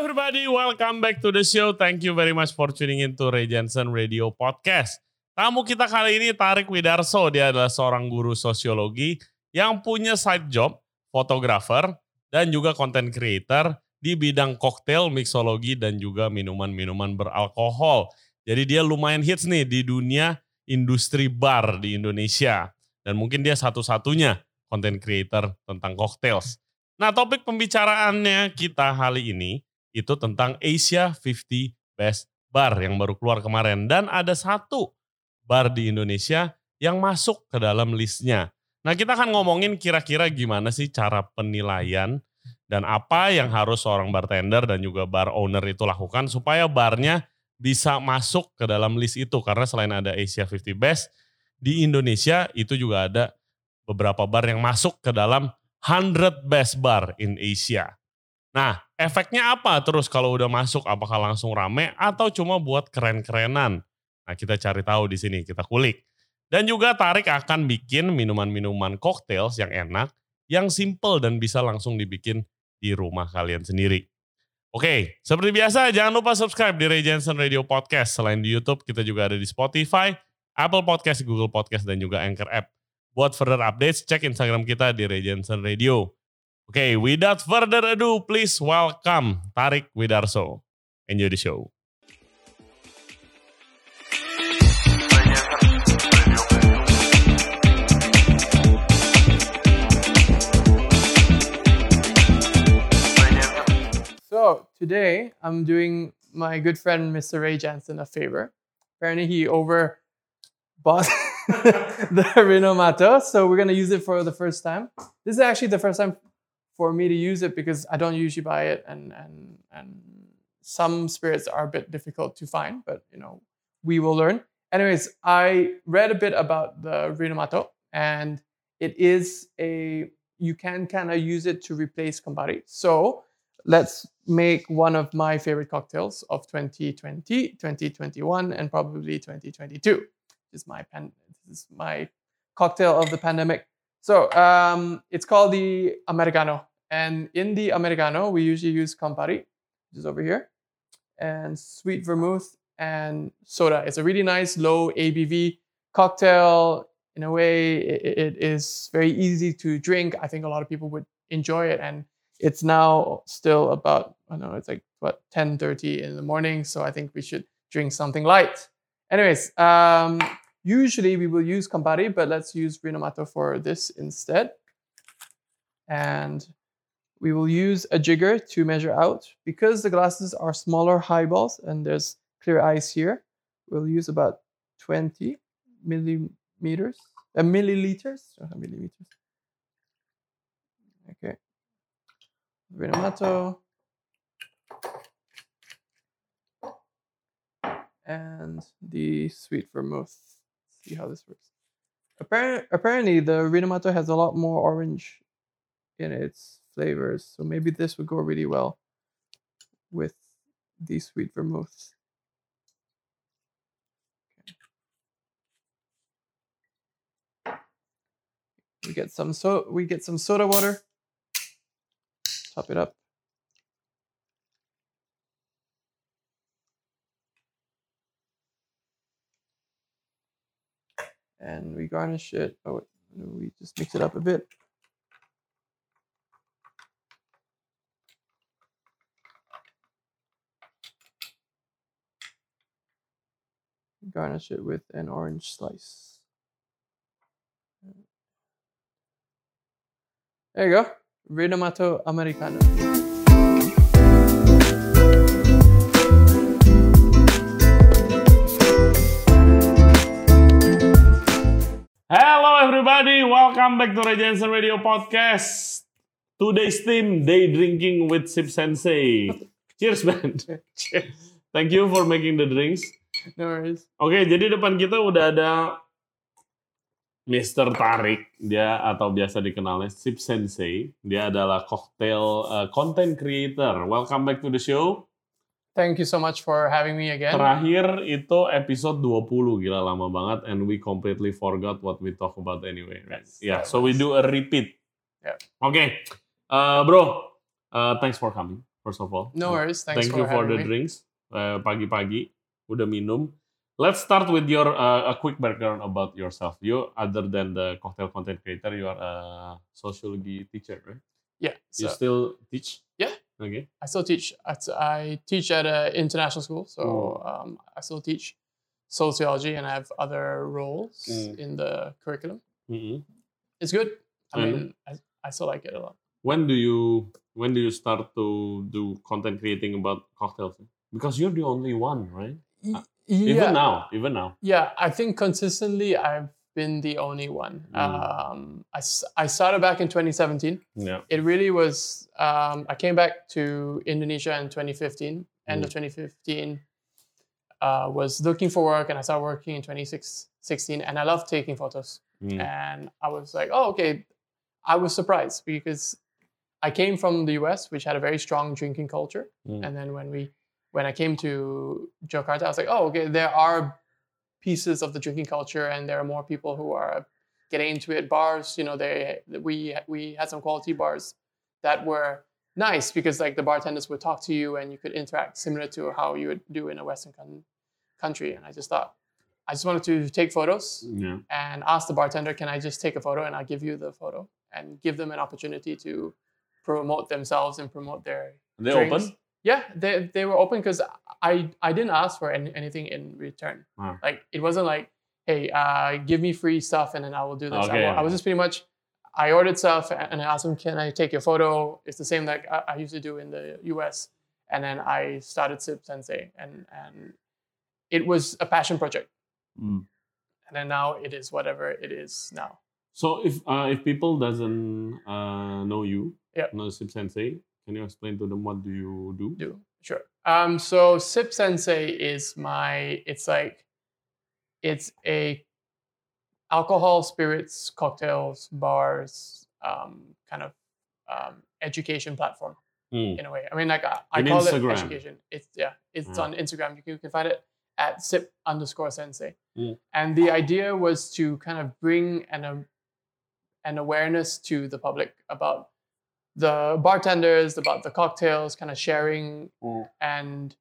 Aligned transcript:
everybody, 0.00 0.48
welcome 0.48 1.04
back 1.04 1.20
to 1.20 1.28
the 1.28 1.44
show. 1.44 1.76
Thank 1.76 2.00
you 2.00 2.16
very 2.16 2.32
much 2.32 2.56
for 2.56 2.72
tuning 2.72 3.04
in 3.04 3.12
to 3.20 3.28
Ray 3.28 3.44
Jensen 3.44 3.92
Radio 3.92 4.32
Podcast. 4.32 4.96
Tamu 5.36 5.60
kita 5.60 5.84
kali 5.84 6.16
ini 6.16 6.32
Tarik 6.32 6.72
Widarso, 6.72 7.28
dia 7.28 7.52
adalah 7.52 7.68
seorang 7.68 8.08
guru 8.08 8.32
sosiologi 8.32 9.20
yang 9.52 9.84
punya 9.84 10.16
side 10.16 10.48
job, 10.48 10.80
fotografer, 11.12 11.92
dan 12.32 12.48
juga 12.48 12.72
content 12.72 13.12
creator 13.12 13.76
di 14.00 14.16
bidang 14.16 14.56
koktail, 14.56 15.12
mixologi, 15.12 15.76
dan 15.76 16.00
juga 16.00 16.32
minuman-minuman 16.32 17.20
beralkohol. 17.20 18.08
Jadi 18.48 18.72
dia 18.72 18.80
lumayan 18.80 19.20
hits 19.20 19.44
nih 19.44 19.68
di 19.68 19.84
dunia 19.84 20.40
industri 20.64 21.28
bar 21.28 21.76
di 21.76 22.00
Indonesia. 22.00 22.72
Dan 23.04 23.20
mungkin 23.20 23.44
dia 23.44 23.52
satu-satunya 23.52 24.40
content 24.64 24.96
creator 24.96 25.52
tentang 25.68 25.92
cocktails. 25.92 26.56
Nah 26.96 27.12
topik 27.12 27.44
pembicaraannya 27.44 28.56
kita 28.56 28.96
kali 28.96 29.36
ini 29.36 29.60
itu 29.90 30.14
tentang 30.16 30.56
Asia 30.62 31.14
50 31.14 31.74
Best 31.98 32.30
Bar 32.50 32.74
yang 32.82 32.98
baru 32.98 33.14
keluar 33.14 33.38
kemarin. 33.38 33.86
Dan 33.86 34.10
ada 34.10 34.34
satu 34.34 34.90
bar 35.46 35.70
di 35.70 35.90
Indonesia 35.90 36.54
yang 36.82 36.98
masuk 36.98 37.46
ke 37.46 37.58
dalam 37.62 37.94
listnya. 37.94 38.50
Nah 38.82 38.96
kita 38.96 39.14
akan 39.14 39.30
ngomongin 39.36 39.76
kira-kira 39.76 40.26
gimana 40.32 40.72
sih 40.72 40.88
cara 40.88 41.26
penilaian 41.36 42.18
dan 42.70 42.86
apa 42.86 43.28
yang 43.34 43.52
harus 43.52 43.84
seorang 43.84 44.08
bartender 44.08 44.64
dan 44.64 44.80
juga 44.80 45.04
bar 45.04 45.28
owner 45.28 45.60
itu 45.68 45.84
lakukan 45.84 46.30
supaya 46.30 46.64
barnya 46.64 47.28
bisa 47.60 48.00
masuk 48.00 48.56
ke 48.56 48.64
dalam 48.64 48.96
list 48.96 49.20
itu 49.20 49.36
karena 49.44 49.68
selain 49.68 49.92
ada 49.92 50.16
Asia 50.16 50.48
50 50.48 50.72
Best 50.80 51.12
di 51.60 51.84
Indonesia 51.84 52.48
itu 52.56 52.72
juga 52.72 53.04
ada 53.04 53.24
beberapa 53.84 54.24
bar 54.24 54.48
yang 54.48 54.64
masuk 54.64 54.96
ke 55.04 55.12
dalam 55.12 55.52
100 55.84 56.48
Best 56.48 56.80
Bar 56.80 57.16
in 57.20 57.36
Asia. 57.36 58.00
Nah, 58.56 58.80
efeknya 59.00 59.56
apa 59.56 59.80
terus 59.80 60.12
kalau 60.12 60.36
udah 60.36 60.52
masuk? 60.52 60.84
Apakah 60.84 61.16
langsung 61.32 61.56
rame 61.56 61.96
atau 61.96 62.28
cuma 62.28 62.60
buat 62.60 62.92
keren-kerenan? 62.92 63.80
Nah, 64.28 64.34
kita 64.36 64.60
cari 64.60 64.84
tahu 64.84 65.08
di 65.08 65.16
sini, 65.16 65.40
kita 65.40 65.64
kulik. 65.64 66.04
Dan 66.52 66.68
juga 66.68 66.92
Tarik 66.92 67.24
akan 67.24 67.64
bikin 67.64 68.12
minuman-minuman 68.12 69.00
cocktails 69.00 69.56
yang 69.56 69.72
enak, 69.72 70.12
yang 70.50 70.68
simple 70.68 71.16
dan 71.22 71.40
bisa 71.40 71.64
langsung 71.64 71.96
dibikin 71.96 72.44
di 72.76 72.92
rumah 72.92 73.30
kalian 73.30 73.64
sendiri. 73.64 74.04
Oke, 74.70 75.18
seperti 75.26 75.50
biasa 75.50 75.90
jangan 75.90 76.14
lupa 76.14 76.36
subscribe 76.38 76.78
di 76.78 76.86
Ray 76.86 77.02
Radio 77.34 77.66
Podcast. 77.66 78.14
Selain 78.14 78.38
di 78.38 78.54
YouTube, 78.54 78.86
kita 78.86 79.02
juga 79.02 79.30
ada 79.30 79.34
di 79.34 79.46
Spotify, 79.46 80.14
Apple 80.54 80.86
Podcast, 80.86 81.26
Google 81.26 81.50
Podcast, 81.50 81.82
dan 81.88 81.98
juga 81.98 82.22
Anchor 82.22 82.46
App. 82.50 82.70
Buat 83.10 83.34
further 83.34 83.58
updates, 83.58 84.06
cek 84.06 84.22
Instagram 84.22 84.62
kita 84.62 84.94
di 84.94 85.10
Ray 85.10 85.26
Jensen 85.26 85.66
Radio. 85.66 86.19
Oke, 86.70 87.02
without 87.02 87.42
further 87.42 87.82
ado, 87.82 88.20
please 88.20 88.60
welcome 88.60 89.42
Tarik 89.58 89.90
Widarso. 89.90 90.62
Enjoy 91.08 91.28
the 91.28 91.36
show. 91.36 91.72
So 104.30 104.68
today 104.78 105.32
I'm 105.42 105.64
doing 105.64 106.12
my 106.32 106.60
good 106.60 106.78
friend 106.78 107.12
Mr. 107.12 107.40
Ray 107.40 107.58
Janssen 107.58 107.98
a 107.98 108.06
favor. 108.06 108.52
Apparently 108.94 109.26
he 109.26 109.48
over 109.48 109.98
bought 110.78 111.08
the 111.48 112.30
Rinomato, 112.36 113.20
so 113.20 113.48
we're 113.48 113.56
gonna 113.56 113.72
use 113.72 113.90
it 113.90 114.04
for 114.04 114.22
the 114.22 114.30
first 114.30 114.62
time. 114.62 114.88
This 115.24 115.34
is 115.34 115.40
actually 115.40 115.74
the 115.74 115.80
first 115.80 115.98
time 115.98 116.16
for 116.80 116.94
me 116.94 117.08
to 117.08 117.14
use 117.14 117.42
it 117.42 117.54
because 117.54 117.84
I 117.92 117.98
don't 117.98 118.14
usually 118.14 118.42
buy 118.42 118.62
it, 118.72 118.82
and 118.88 119.12
and 119.12 119.58
and 119.70 119.88
some 120.62 121.08
spirits 121.08 121.46
are 121.46 121.64
a 121.64 121.72
bit 121.76 121.90
difficult 121.90 122.36
to 122.36 122.46
find, 122.46 122.82
but 122.86 123.04
you 123.12 123.18
know 123.18 123.42
we 123.82 123.98
will 123.98 124.16
learn. 124.16 124.40
Anyways, 124.72 125.04
I 125.22 125.74
read 125.84 126.10
a 126.10 126.14
bit 126.14 126.32
about 126.32 126.80
the 126.80 127.14
Rinomato, 127.20 127.68
and 127.92 128.40
it 128.86 128.96
is 128.96 129.48
a 129.60 130.08
you 130.38 130.54
can 130.54 130.86
kind 130.86 131.12
of 131.12 131.18
use 131.18 131.44
it 131.44 131.62
to 131.66 131.74
replace 131.74 132.18
Campari. 132.18 132.62
So 132.64 133.24
let's 133.66 134.06
make 134.26 134.64
one 134.70 134.96
of 134.96 135.12
my 135.12 135.36
favorite 135.36 135.68
cocktails 135.68 136.24
of 136.30 136.46
2020, 136.46 137.48
2021, 137.60 138.54
and 138.54 138.70
probably 138.70 139.18
2022. 139.18 140.06
This 140.50 140.62
is 140.62 140.66
my 140.66 140.82
pan- 140.90 141.12
this 141.46 141.58
is 141.58 141.66
my 141.76 142.08
cocktail 142.54 142.98
of 143.02 143.10
the 143.10 143.18
pandemic. 143.18 143.66
So 144.00 144.32
um, 144.32 145.02
it's 145.10 145.26
called 145.26 145.52
the 145.52 145.96
Americano, 146.08 146.66
and 146.90 147.28
in 147.34 147.54
the 147.54 147.70
Americano 147.70 148.30
we 148.30 148.42
usually 148.42 148.72
use 148.72 148.94
Campari, 148.94 149.38
which 149.38 149.98
is 149.98 150.06
over 150.06 150.22
here, 150.22 150.50
and 151.18 151.58
sweet 151.58 152.04
vermouth 152.04 152.56
and 152.78 153.30
soda. 153.44 153.84
It's 153.86 153.98
a 153.98 154.04
really 154.04 154.22
nice 154.22 154.56
low 154.56 154.90
ABV 154.90 155.58
cocktail. 155.92 156.86
In 157.16 157.24
a 157.24 157.30
way, 157.30 157.78
it, 157.78 158.18
it 158.18 158.42
is 158.42 158.88
very 158.92 159.10
easy 159.10 159.52
to 159.54 159.78
drink. 159.78 160.14
I 160.22 160.28
think 160.28 160.44
a 160.44 160.48
lot 160.48 160.62
of 160.62 160.68
people 160.68 160.88
would 160.90 161.04
enjoy 161.30 161.66
it 161.66 161.80
and 161.80 162.04
it's 162.40 162.62
now 162.62 163.22
still 163.26 163.70
about 163.70 164.16
I 164.28 164.32
don't 164.36 164.40
know 164.40 164.54
it's 164.54 164.68
like 164.68 164.82
what 165.00 165.22
10:30 165.34 166.02
in 166.02 166.16
the 166.16 166.22
morning 166.22 166.64
so 166.64 166.82
I 166.82 166.90
think 166.90 167.12
we 167.14 167.22
should 167.22 167.44
drink 167.70 167.92
something 167.92 168.24
light. 168.24 168.68
Anyways, 169.10 169.52
um, 169.58 170.20
usually 170.64 171.16
we 171.16 171.26
will 171.26 171.42
use 171.42 171.68
Campari 171.68 172.12
but 172.12 172.28
let's 172.28 172.54
use 172.54 172.78
Rinomato 172.78 173.28
for 173.28 173.58
this 173.58 173.90
instead. 173.90 174.52
And 175.88 176.46
we 177.20 177.32
will 177.32 177.48
use 177.48 177.86
a 177.90 177.98
jigger 177.98 178.38
to 178.38 178.64
measure 178.64 178.92
out 178.92 179.28
because 179.44 179.82
the 179.82 179.90
glasses 179.90 180.32
are 180.34 180.54
smaller 180.54 180.98
highballs 180.98 181.60
and 181.64 181.86
there's 181.86 182.16
clear 182.42 182.60
ice 182.60 182.90
here. 182.90 183.22
We'll 183.68 183.86
use 183.86 184.08
about 184.08 184.38
20 184.80 185.36
millimeters, 185.84 186.98
uh, 187.36 187.42
milliliters, 187.42 188.22
millimeters. 188.56 188.92
Okay. 191.10 191.36
Rinomato. 192.74 193.58
And 198.06 198.64
the 198.82 199.28
sweet 199.28 199.68
vermouth. 199.72 200.16
See 200.82 200.94
how 200.94 201.06
this 201.06 201.22
works. 201.28 201.50
Apparently, 202.18 202.66
apparently 202.72 203.20
the 203.20 203.42
Rinomato 203.42 203.92
has 203.92 204.08
a 204.08 204.14
lot 204.14 204.36
more 204.36 204.60
orange 204.60 205.20
in 205.98 206.12
its 206.12 206.59
flavors, 206.74 207.32
so 207.36 207.44
maybe 207.44 207.70
this 207.70 207.98
would 207.98 208.06
go 208.06 208.16
really 208.16 208.46
well 208.46 208.78
with 209.90 210.14
the 210.80 210.98
sweet 210.98 211.32
vermouth. 211.34 211.92
Okay. 214.40 214.54
We 218.86 218.94
get 218.94 219.10
some 219.10 219.32
so 219.32 219.66
we 219.70 219.84
get 219.84 220.02
some 220.02 220.18
soda 220.18 220.46
water 220.46 220.82
top 222.54 222.70
it 222.70 222.76
up. 222.76 222.94
And 231.40 231.74
we 231.74 231.88
garnish 231.88 232.34
it. 232.34 232.58
Oh, 232.66 232.82
we 233.16 233.50
just 233.58 233.78
mix 233.78 233.94
it 233.94 234.02
up 234.02 234.14
a 234.14 234.20
bit. 234.20 234.46
Garnish 244.08 244.50
it 244.50 244.64
with 244.64 244.82
an 244.94 245.08
orange 245.08 245.54
slice. 245.56 246.18
There 250.54 250.68
you 250.68 250.74
go. 250.74 250.90
Rinomato 251.30 252.02
Americano. 252.06 252.58
Hello 262.10 262.66
everybody, 262.66 263.22
welcome 263.22 263.78
back 263.78 263.94
to 263.94 264.02
Ray 264.02 264.16
Janssen 264.16 264.50
Radio 264.50 264.78
Podcast. 264.78 265.82
Today's 266.40 266.80
theme, 266.80 267.24
day 267.24 267.52
drinking 267.52 268.08
with 268.08 268.28
Sip 268.28 268.50
Sensei. 268.50 269.30
Cheers, 269.78 270.04
man. 270.04 270.38
Cheers. 270.74 271.04
Thank 271.52 271.70
you 271.70 271.88
for 271.88 272.04
making 272.04 272.38
the 272.38 272.46
drinks. 272.46 272.82
No 273.36 273.44
worries. 273.50 273.86
Oke, 274.00 274.24
jadi 274.24 274.52
depan 274.52 274.80
kita 274.80 274.96
udah 275.00 275.32
ada 275.32 275.50
Mr. 277.28 277.70
Tarik, 277.76 278.32
dia 278.40 278.80
atau 278.80 279.12
biasa 279.12 279.38
dikenalnya 279.44 279.92
Sip 279.92 280.18
Sensei. 280.18 280.90
Dia 281.04 281.28
adalah 281.30 281.62
cocktail 281.68 282.48
uh, 282.48 282.66
content 282.72 283.14
creator. 283.14 283.86
Welcome 283.86 284.24
back 284.26 284.42
to 284.42 284.50
the 284.50 284.58
show. 284.58 285.06
Thank 285.78 286.02
you 286.02 286.08
so 286.08 286.18
much 286.18 286.42
for 286.42 286.66
having 286.66 286.98
me 286.98 287.14
again. 287.14 287.30
Terakhir 287.30 288.02
itu 288.02 288.50
episode 288.50 288.98
20, 288.98 289.62
gila 289.62 289.86
lama 289.86 290.10
banget 290.10 290.50
and 290.50 290.66
we 290.66 290.82
completely 290.82 291.30
forgot 291.30 291.78
what 291.80 292.02
we 292.02 292.10
talk 292.10 292.34
about 292.34 292.66
anyway, 292.66 292.98
right? 293.06 293.22
Yes, 293.22 293.38
yeah, 293.38 293.62
so 293.62 293.78
we 293.78 293.94
do 293.94 294.18
a 294.18 294.26
repeat. 294.26 294.74
Yeah. 295.22 295.38
Oke. 295.62 296.02
Uh, 296.50 296.82
bro, 296.82 297.30
uh, 297.70 298.02
thanks 298.02 298.18
for 298.18 298.34
coming. 298.34 298.66
first 298.82 299.00
of 299.00 299.12
all. 299.12 299.32
No 299.34 299.52
worries. 299.52 299.84
Thanks 299.84 300.06
Thank 300.06 300.12
for 300.12 300.24
you 300.24 300.26
for 300.26 300.42
the 300.46 300.58
me. 300.58 300.64
drinks. 300.64 301.04
Uh, 301.30 301.62
pagi-pagi 301.62 302.34
udah 302.70 302.86
minum. 302.86 303.34
Let's 303.80 304.04
start 304.04 304.28
with 304.30 304.46
your 304.46 304.68
uh, 304.70 305.10
a 305.10 305.14
quick 305.18 305.40
background 305.40 305.80
about 305.82 306.12
yourself. 306.14 306.60
You, 306.60 306.92
other 306.96 307.26
than 307.26 307.56
the 307.56 307.80
cocktail 307.82 308.08
content 308.12 308.44
creator, 308.44 308.76
you 308.76 308.86
are 308.86 309.00
a 309.00 309.12
sociology 309.72 310.44
teacher, 310.52 310.78
right? 310.86 311.00
Yeah. 311.40 311.56
You 311.80 311.88
still 311.88 312.36
teach? 312.52 312.84
Yeah. 313.00 313.16
Okay. 313.40 313.72
I 313.80 313.86
still 313.88 314.04
teach. 314.04 314.36
At, 314.44 314.68
I 314.68 315.18
teach 315.24 315.48
at 315.50 315.64
an 315.64 315.96
international 315.96 316.44
school, 316.44 316.64
so 316.68 316.84
Mm. 316.84 317.24
um, 317.24 317.48
I 317.72 317.80
still 317.80 318.04
teach 318.04 318.36
sociology, 318.92 319.56
and 319.56 319.64
I 319.64 319.72
have 319.80 319.88
other 319.96 320.44
roles 320.44 321.08
Mm. 321.08 321.38
in 321.40 321.50
the 321.56 321.96
curriculum. 322.04 322.44
Mhm. 322.68 323.00
It's 323.64 323.72
good. 323.72 323.96
I 324.36 324.36
Mhm. 324.36 324.44
mean, 324.44 324.74
I, 324.84 324.92
I 325.24 325.30
still 325.32 325.48
like 325.48 325.64
it 325.64 325.72
a 325.72 325.80
lot. 325.80 325.96
When 326.20 326.44
do 326.44 326.52
you 326.52 327.08
when 327.32 327.56
do 327.56 327.64
you 327.64 327.72
start 327.72 328.12
to 328.20 328.66
do 328.68 329.00
content 329.08 329.40
creating 329.40 329.72
about 329.80 330.04
cocktails? 330.20 330.52
Because 330.92 331.16
you're 331.16 331.32
the 331.32 331.46
only 331.48 331.72
one, 331.72 332.12
right? 332.12 332.36
Y- 332.62 332.82
Even 333.08 333.54
now, 333.54 333.86
even 333.92 334.12
now. 334.12 334.36
yeah. 334.40 334.70
I 334.78 334.90
think 334.90 335.16
consistently, 335.16 335.96
I've 335.96 336.28
been 336.54 336.80
the 336.80 336.98
only 336.98 337.28
one. 337.28 337.66
Mm. 337.74 337.78
Um, 337.78 338.64
I 338.72 338.80
I 339.16 339.26
started 339.26 339.60
back 339.60 339.80
in 339.80 339.88
2017. 339.88 340.60
Yeah. 340.76 341.00
It 341.08 341.22
really 341.22 341.50
was. 341.50 342.08
Um, 342.18 342.66
I 342.68 342.74
came 342.76 342.94
back 342.94 343.28
to 343.30 343.82
Indonesia 343.86 344.38
in 344.40 344.48
2015. 344.48 345.26
End 345.48 345.64
of 345.64 345.70
2015. 345.70 346.60
Uh, 347.62 347.90
was 347.92 348.20
looking 348.22 348.48
for 348.48 348.64
work, 348.64 348.88
and 348.90 348.98
I 348.98 349.02
started 349.02 349.22
working 349.22 349.56
in 349.56 349.62
2016. 349.62 350.80
And 350.80 350.98
I 350.98 351.02
love 351.02 351.26
taking 351.26 351.56
photos. 351.56 352.00
Mm. 352.22 352.38
and 352.38 352.90
I 353.02 353.08
was 353.08 353.32
like, 353.34 353.48
oh, 353.52 353.70
okay. 353.70 354.04
I 354.66 354.76
was 354.76 354.94
surprised 354.94 355.42
because 355.46 355.96
I 356.62 356.70
came 356.70 356.96
from 356.98 357.24
the 357.24 357.32
US, 357.40 357.70
which 357.70 357.84
had 357.84 357.96
a 357.96 358.00
very 358.00 358.18
strong 358.18 358.54
drinking 358.54 358.88
culture. 358.88 359.30
Mm. 359.48 359.66
And 359.66 359.74
then 359.76 359.92
when 359.94 360.10
we, 360.10 360.30
when 360.72 360.86
I 360.86 360.92
came 360.92 361.16
to 361.16 361.90
Jakarta, 362.06 362.42
I 362.42 362.48
was 362.48 362.58
like, 362.58 362.68
oh, 362.68 362.86
okay, 362.88 363.06
there 363.08 363.28
are 363.34 363.78
pieces 364.40 364.82
of 364.82 364.92
the 364.92 365.00
drinking 365.00 365.26
culture, 365.26 365.66
and 365.66 365.88
there 365.88 365.98
are 365.98 366.04
more 366.04 366.22
people 366.22 366.56
who 366.56 366.72
are 366.72 367.06
getting 367.50 367.70
into 367.74 367.92
it. 367.92 368.08
Bars, 368.08 368.56
you 368.56 368.64
know, 368.64 368.76
they 368.76 369.20
we 369.28 369.74
we 369.86 370.14
had 370.14 370.28
some 370.30 370.40
quality 370.40 370.72
bars 370.72 371.14
that 371.62 371.84
were 371.84 372.24
nice 372.56 372.90
because 372.92 373.20
like 373.20 373.36
the 373.36 373.42
bartenders 373.42 373.88
would 373.88 374.00
talk 374.00 374.22
to 374.24 374.34
you 374.34 374.56
and 374.56 374.72
you 374.72 374.78
could 374.78 374.92
interact 374.92 375.36
similar 375.38 375.66
to 375.68 375.90
how 375.92 376.14
you 376.14 376.28
would 376.28 376.40
do 376.50 376.68
in 376.68 376.78
a 376.78 376.84
Western 376.84 377.12
coun- 377.12 377.44
country. 378.00 378.34
And 378.34 378.44
I 378.44 378.52
just 378.52 378.68
thought, 378.68 378.94
I 379.46 379.52
just 379.52 379.64
wanted 379.64 379.82
to 379.84 380.08
take 380.10 380.32
photos 380.32 380.84
Yeah. 380.88 381.18
and 381.30 381.62
ask 381.66 381.86
the 381.86 381.94
bartender, 381.94 382.34
can 382.34 382.48
I 382.48 382.58
just 382.58 382.80
take 382.80 382.96
a 382.96 383.00
photo 383.00 383.24
and 383.24 383.36
I'll 383.36 383.44
give 383.44 383.62
you 383.62 383.76
the 383.76 383.92
photo 383.92 384.28
and 384.52 384.80
give 384.82 384.96
them 384.96 385.10
an 385.12 385.18
opportunity 385.18 385.76
to 385.76 386.12
promote 386.64 387.08
themselves 387.08 387.58
and 387.60 387.70
promote 387.70 388.04
their 388.04 388.34
They 388.58 388.72
drinks. 388.72 389.04
open? 389.04 389.16
Yeah, 389.42 389.62
they, 389.74 390.10
they 390.12 390.24
were 390.26 390.36
open 390.36 390.58
because 390.60 390.82
I, 391.22 391.50
I 391.62 391.72
didn't 391.72 391.90
ask 391.92 392.18
for 392.18 392.30
any, 392.30 392.54
anything 392.54 392.86
in 392.86 393.16
return. 393.16 393.64
Wow. 393.78 393.98
Like 394.02 394.22
it 394.32 394.40
wasn't 394.40 394.66
like, 394.66 394.90
hey, 395.26 395.50
uh, 395.50 395.96
give 395.98 396.20
me 396.20 396.32
free 396.32 396.60
stuff 396.60 396.94
and 396.94 397.04
then 397.04 397.14
I 397.14 397.24
will 397.24 397.36
do 397.36 397.48
this. 397.50 397.66
Okay, 397.66 397.86
I, 397.86 397.96
I 397.96 398.00
was 398.02 398.12
just 398.12 398.22
pretty 398.24 398.36
much, 398.36 398.64
I 399.16 399.32
ordered 399.32 399.58
stuff 399.58 399.90
and 399.90 400.20
I 400.20 400.24
asked 400.24 400.44
them, 400.44 400.56
can 400.56 400.78
I 400.78 400.90
take 400.90 401.12
your 401.12 401.20
photo? 401.20 401.80
It's 401.86 401.98
the 401.98 402.04
same 402.04 402.24
like 402.26 402.46
I, 402.50 402.62
I 402.68 402.76
used 402.76 402.92
to 402.94 403.00
do 403.00 403.18
in 403.18 403.30
the 403.30 403.58
US. 403.64 404.08
And 404.50 404.62
then 404.64 404.80
I 404.80 405.20
started 405.20 405.62
Sip 405.62 405.84
Sensei 405.84 406.32
and, 406.38 406.66
and 406.72 407.12
it 407.90 408.06
was 408.06 408.36
a 408.40 408.46
passion 408.46 408.78
project 408.78 409.08
Mm. 409.60 409.84
and 410.48 410.56
then 410.56 410.68
now 410.68 410.94
it 410.94 411.12
is 411.12 411.32
whatever 411.32 411.70
it 411.70 411.90
is 411.92 412.30
now. 412.34 412.60
So 412.92 413.26
if 413.26 413.40
uh, 413.48 413.68
if 413.70 413.84
people 413.84 414.16
doesn't 414.18 415.00
uh, 415.06 415.64
know 415.64 415.82
you, 415.82 416.14
Yeah. 416.36 416.46
know 416.52 416.68
Sip 416.70 416.90
Sensei, 416.90 417.40
can 417.66 417.76
you 417.76 417.84
explain 417.84 418.18
to 418.18 418.26
them 418.26 418.42
what 418.42 418.62
do 418.64 418.70
you 418.70 419.14
do? 419.18 419.34
Do 419.36 419.60
sure. 419.82 420.02
Um, 420.24 420.58
so 420.58 420.98
Sip 420.98 421.32
Sensei 421.32 421.88
is 421.90 422.36
my. 422.36 423.02
It's 423.06 423.26
like, 423.28 423.64
it's 424.62 424.92
a 425.06 425.44
alcohol, 426.50 427.02
spirits, 427.02 427.70
cocktails, 427.70 428.48
bars, 428.52 429.46
um, 429.64 430.02
kind 430.28 430.42
of 430.42 430.52
um, 431.08 431.42
education 431.62 432.16
platform 432.16 432.56
Mm. 432.92 433.20
in 433.20 433.26
a 433.26 433.30
way. 433.30 433.46
I 433.50 433.54
mean, 433.54 433.68
like 433.68 433.84
I, 433.84 434.00
I 434.10 434.20
call 434.24 434.40
Instagram. 434.42 434.72
it 434.72 434.78
education. 434.78 435.16
It's 435.30 435.46
yeah, 435.54 435.74
it's 435.94 436.08
Yeah. 436.08 436.24
on 436.24 436.34
Instagram. 436.34 436.74
You 436.76 436.82
can, 436.82 436.92
you 436.94 436.98
can 436.98 437.10
find 437.10 437.28
it 437.28 437.44
at 437.78 438.02
sip 438.02 438.32
underscore 438.46 438.90
sensei. 438.90 439.36
Mm. 439.56 439.78
And 439.94 440.16
the 440.16 440.28
idea 440.32 440.76
was 440.76 441.08
to 441.12 441.36
kind 441.36 441.58
of 441.60 441.78
bring 441.80 442.26
an 442.32 442.44
um, 442.44 442.66
an 443.64 443.78
awareness 443.78 444.38
to 444.38 444.66
the 444.66 444.76
public 444.78 445.14
about 445.28 445.68
the 446.40 446.78
bartenders, 446.82 447.56
about 447.58 447.82
the 447.82 447.90
cocktails, 447.90 448.56
kind 448.60 448.70
of 448.70 448.78
sharing 448.78 449.50
Mm. 449.62 449.88
and 450.00 450.56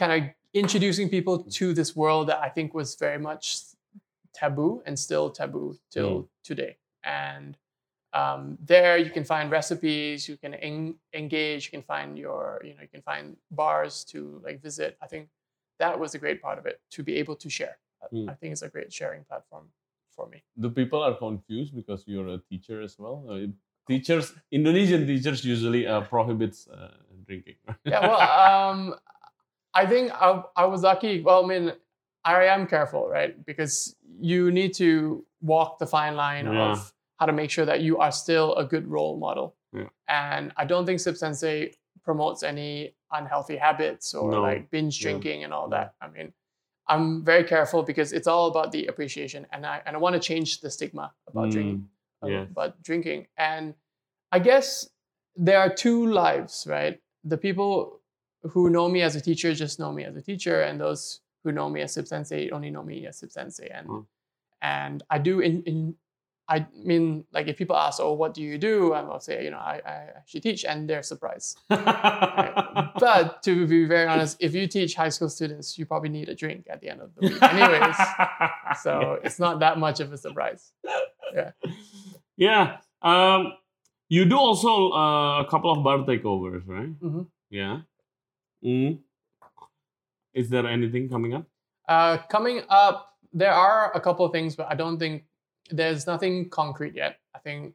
kind 0.00 0.12
of 0.16 0.30
introducing 0.52 1.08
people 1.08 1.38
to 1.58 1.74
this 1.74 1.94
world 1.96 2.28
that 2.30 2.40
I 2.40 2.48
think 2.48 2.74
was 2.74 2.94
very 3.06 3.18
much 3.18 3.44
taboo 4.32 4.82
and 4.86 4.98
still 4.98 5.30
taboo 5.30 5.78
till 5.90 6.28
today. 6.42 6.76
And 7.04 7.56
um, 8.12 8.58
there 8.72 8.96
you 8.96 9.10
can 9.10 9.24
find 9.24 9.50
recipes, 9.50 10.28
you 10.28 10.36
can 10.36 10.54
en- 10.54 10.96
engage, 11.12 11.60
you 11.66 11.70
can 11.70 11.82
find 11.82 12.16
your, 12.18 12.60
you 12.64 12.72
know, 12.74 12.82
you 12.82 12.88
can 12.96 13.02
find 13.02 13.36
bars 13.50 14.04
to 14.12 14.40
like 14.44 14.60
visit. 14.62 14.96
I 15.02 15.06
think 15.12 15.28
that 15.78 15.98
was 15.98 16.14
a 16.14 16.18
great 16.18 16.40
part 16.40 16.58
of 16.60 16.66
it 16.66 16.80
to 16.92 17.02
be 17.02 17.16
able 17.22 17.36
to 17.44 17.48
share. 17.58 17.76
I- 18.02 18.06
Mm. 18.14 18.28
I 18.30 18.34
think 18.34 18.52
it's 18.52 18.62
a 18.62 18.68
great 18.68 18.92
sharing 18.92 19.24
platform 19.24 19.64
for 20.14 20.26
me. 20.32 20.38
The 20.56 20.70
people 20.70 21.00
are 21.02 21.14
confused 21.26 21.72
because 21.74 22.00
you're 22.06 22.28
a 22.28 22.38
teacher 22.50 22.80
as 22.82 22.94
well. 22.98 23.16
Teachers, 23.86 24.32
Indonesian 24.50 25.06
teachers 25.06 25.44
usually 25.44 25.86
uh, 25.86 26.00
prohibits 26.02 26.66
uh, 26.68 26.90
drinking. 27.26 27.56
yeah, 27.84 28.00
well, 28.00 28.20
um, 28.20 28.94
I 29.74 29.84
think 29.86 30.10
I, 30.12 30.42
I 30.56 30.64
was 30.64 30.82
lucky. 30.82 31.20
Well, 31.20 31.44
I 31.44 31.46
mean, 31.48 31.72
I 32.24 32.44
am 32.44 32.66
careful, 32.66 33.08
right? 33.08 33.44
Because 33.44 33.94
you 34.20 34.50
need 34.50 34.72
to 34.74 35.24
walk 35.42 35.78
the 35.78 35.86
fine 35.86 36.16
line 36.16 36.46
Yeah. 36.46 36.72
of 36.72 36.92
how 37.18 37.26
to 37.26 37.32
make 37.32 37.50
sure 37.50 37.66
that 37.66 37.80
you 37.82 37.98
are 37.98 38.10
still 38.12 38.54
a 38.56 38.64
good 38.64 38.86
role 38.88 39.18
model. 39.18 39.54
Yeah. 39.72 39.88
And 40.08 40.52
I 40.56 40.64
don't 40.64 40.86
think 40.86 41.00
Sip 41.00 41.16
Sensei 41.16 41.74
promotes 42.02 42.42
any 42.42 42.94
unhealthy 43.12 43.56
habits 43.56 44.14
or 44.14 44.30
No. 44.30 44.40
like 44.42 44.70
binge 44.70 45.00
Yeah. 45.00 45.10
drinking 45.10 45.44
and 45.44 45.52
all 45.52 45.68
that. 45.68 45.94
I 46.00 46.08
mean, 46.08 46.32
I'm 46.86 47.24
very 47.24 47.44
careful 47.44 47.82
because 47.82 48.12
it's 48.12 48.26
all 48.26 48.46
about 48.48 48.70
the 48.72 48.86
appreciation, 48.86 49.46
and 49.52 49.64
I 49.66 49.80
and 49.86 49.96
I 49.96 49.98
want 49.98 50.14
to 50.14 50.20
change 50.20 50.60
the 50.60 50.70
stigma 50.70 51.12
about 51.26 51.50
drinking 51.50 51.88
Yeah. 52.22 52.42
about 52.50 52.82
drinking. 52.82 53.26
And 53.36 53.74
I 54.32 54.38
guess 54.38 54.88
there 55.36 55.58
are 55.58 55.68
two 55.72 56.06
lives, 56.06 56.66
right? 56.68 57.00
The 57.24 57.36
people 57.38 58.00
who 58.42 58.68
know 58.70 58.88
me 58.88 59.02
as 59.02 59.16
a 59.16 59.20
teacher 59.20 59.54
just 59.54 59.78
know 59.78 59.92
me 59.92 60.04
as 60.04 60.16
a 60.16 60.22
teacher, 60.22 60.60
and 60.62 60.80
those 60.80 61.20
who 61.42 61.52
know 61.52 61.68
me 61.68 61.80
as 61.82 61.92
Sip 61.94 62.06
Sensei 62.06 62.50
only 62.50 62.70
know 62.70 62.82
me 62.82 63.06
as 63.06 63.18
Sip 63.18 63.30
Sensei. 63.32 63.68
And 63.68 63.88
Mm. 63.88 64.06
and 64.62 65.02
I 65.10 65.18
do 65.18 65.40
in, 65.40 65.62
in 65.64 65.94
I 66.46 66.66
mean, 66.76 67.24
like 67.32 67.48
if 67.48 67.56
people 67.56 67.74
ask, 67.76 67.98
"Oh, 68.02 68.12
what 68.12 68.34
do 68.34 68.42
you 68.42 68.58
do?" 68.58 68.92
I'll 68.92 69.18
say, 69.20 69.44
you 69.44 69.50
know, 69.50 69.56
I, 69.58 69.80
I 69.86 69.94
actually 70.16 70.40
teach, 70.42 70.64
and 70.66 70.88
they're 70.88 71.02
surprised. 71.02 71.58
But 71.70 73.42
to 73.44 73.66
be 73.66 73.84
very 73.86 74.06
honest, 74.06 74.36
if 74.40 74.54
you 74.54 74.66
teach 74.66 74.94
high 74.94 75.08
school 75.08 75.28
students, 75.28 75.78
you 75.78 75.86
probably 75.86 76.10
need 76.10 76.28
a 76.28 76.34
drink 76.34 76.66
at 76.70 76.80
the 76.80 76.88
end 76.90 77.00
of 77.00 77.14
the 77.14 77.22
week, 77.28 77.42
anyways. 77.42 77.96
so 78.82 79.18
it's 79.24 79.38
not 79.38 79.60
that 79.60 79.78
much 79.78 80.00
of 80.00 80.12
a 80.12 80.18
surprise. 80.18 80.72
Yeah. 81.34 81.50
Yeah. 82.36 82.78
Um, 83.00 83.52
you 84.08 84.24
do 84.24 84.36
also 84.36 84.90
uh, 84.90 85.42
a 85.42 85.46
couple 85.48 85.70
of 85.70 85.84
bar 85.84 85.98
takeovers, 85.98 86.66
right? 86.66 86.90
Mhm. 87.00 87.26
Yeah. 87.50 87.80
Mm. 88.64 88.98
Is 90.34 90.48
there 90.50 90.66
anything 90.66 91.08
coming 91.08 91.34
up? 91.34 91.46
Uh, 91.88 92.18
coming 92.28 92.62
up, 92.68 93.14
there 93.32 93.52
are 93.52 93.92
a 93.94 94.00
couple 94.00 94.26
of 94.26 94.32
things, 94.32 94.56
but 94.56 94.66
I 94.68 94.74
don't 94.74 94.98
think 94.98 95.24
there's 95.70 96.06
nothing 96.08 96.50
concrete 96.50 96.94
yet. 96.96 97.20
I 97.34 97.38
think 97.38 97.74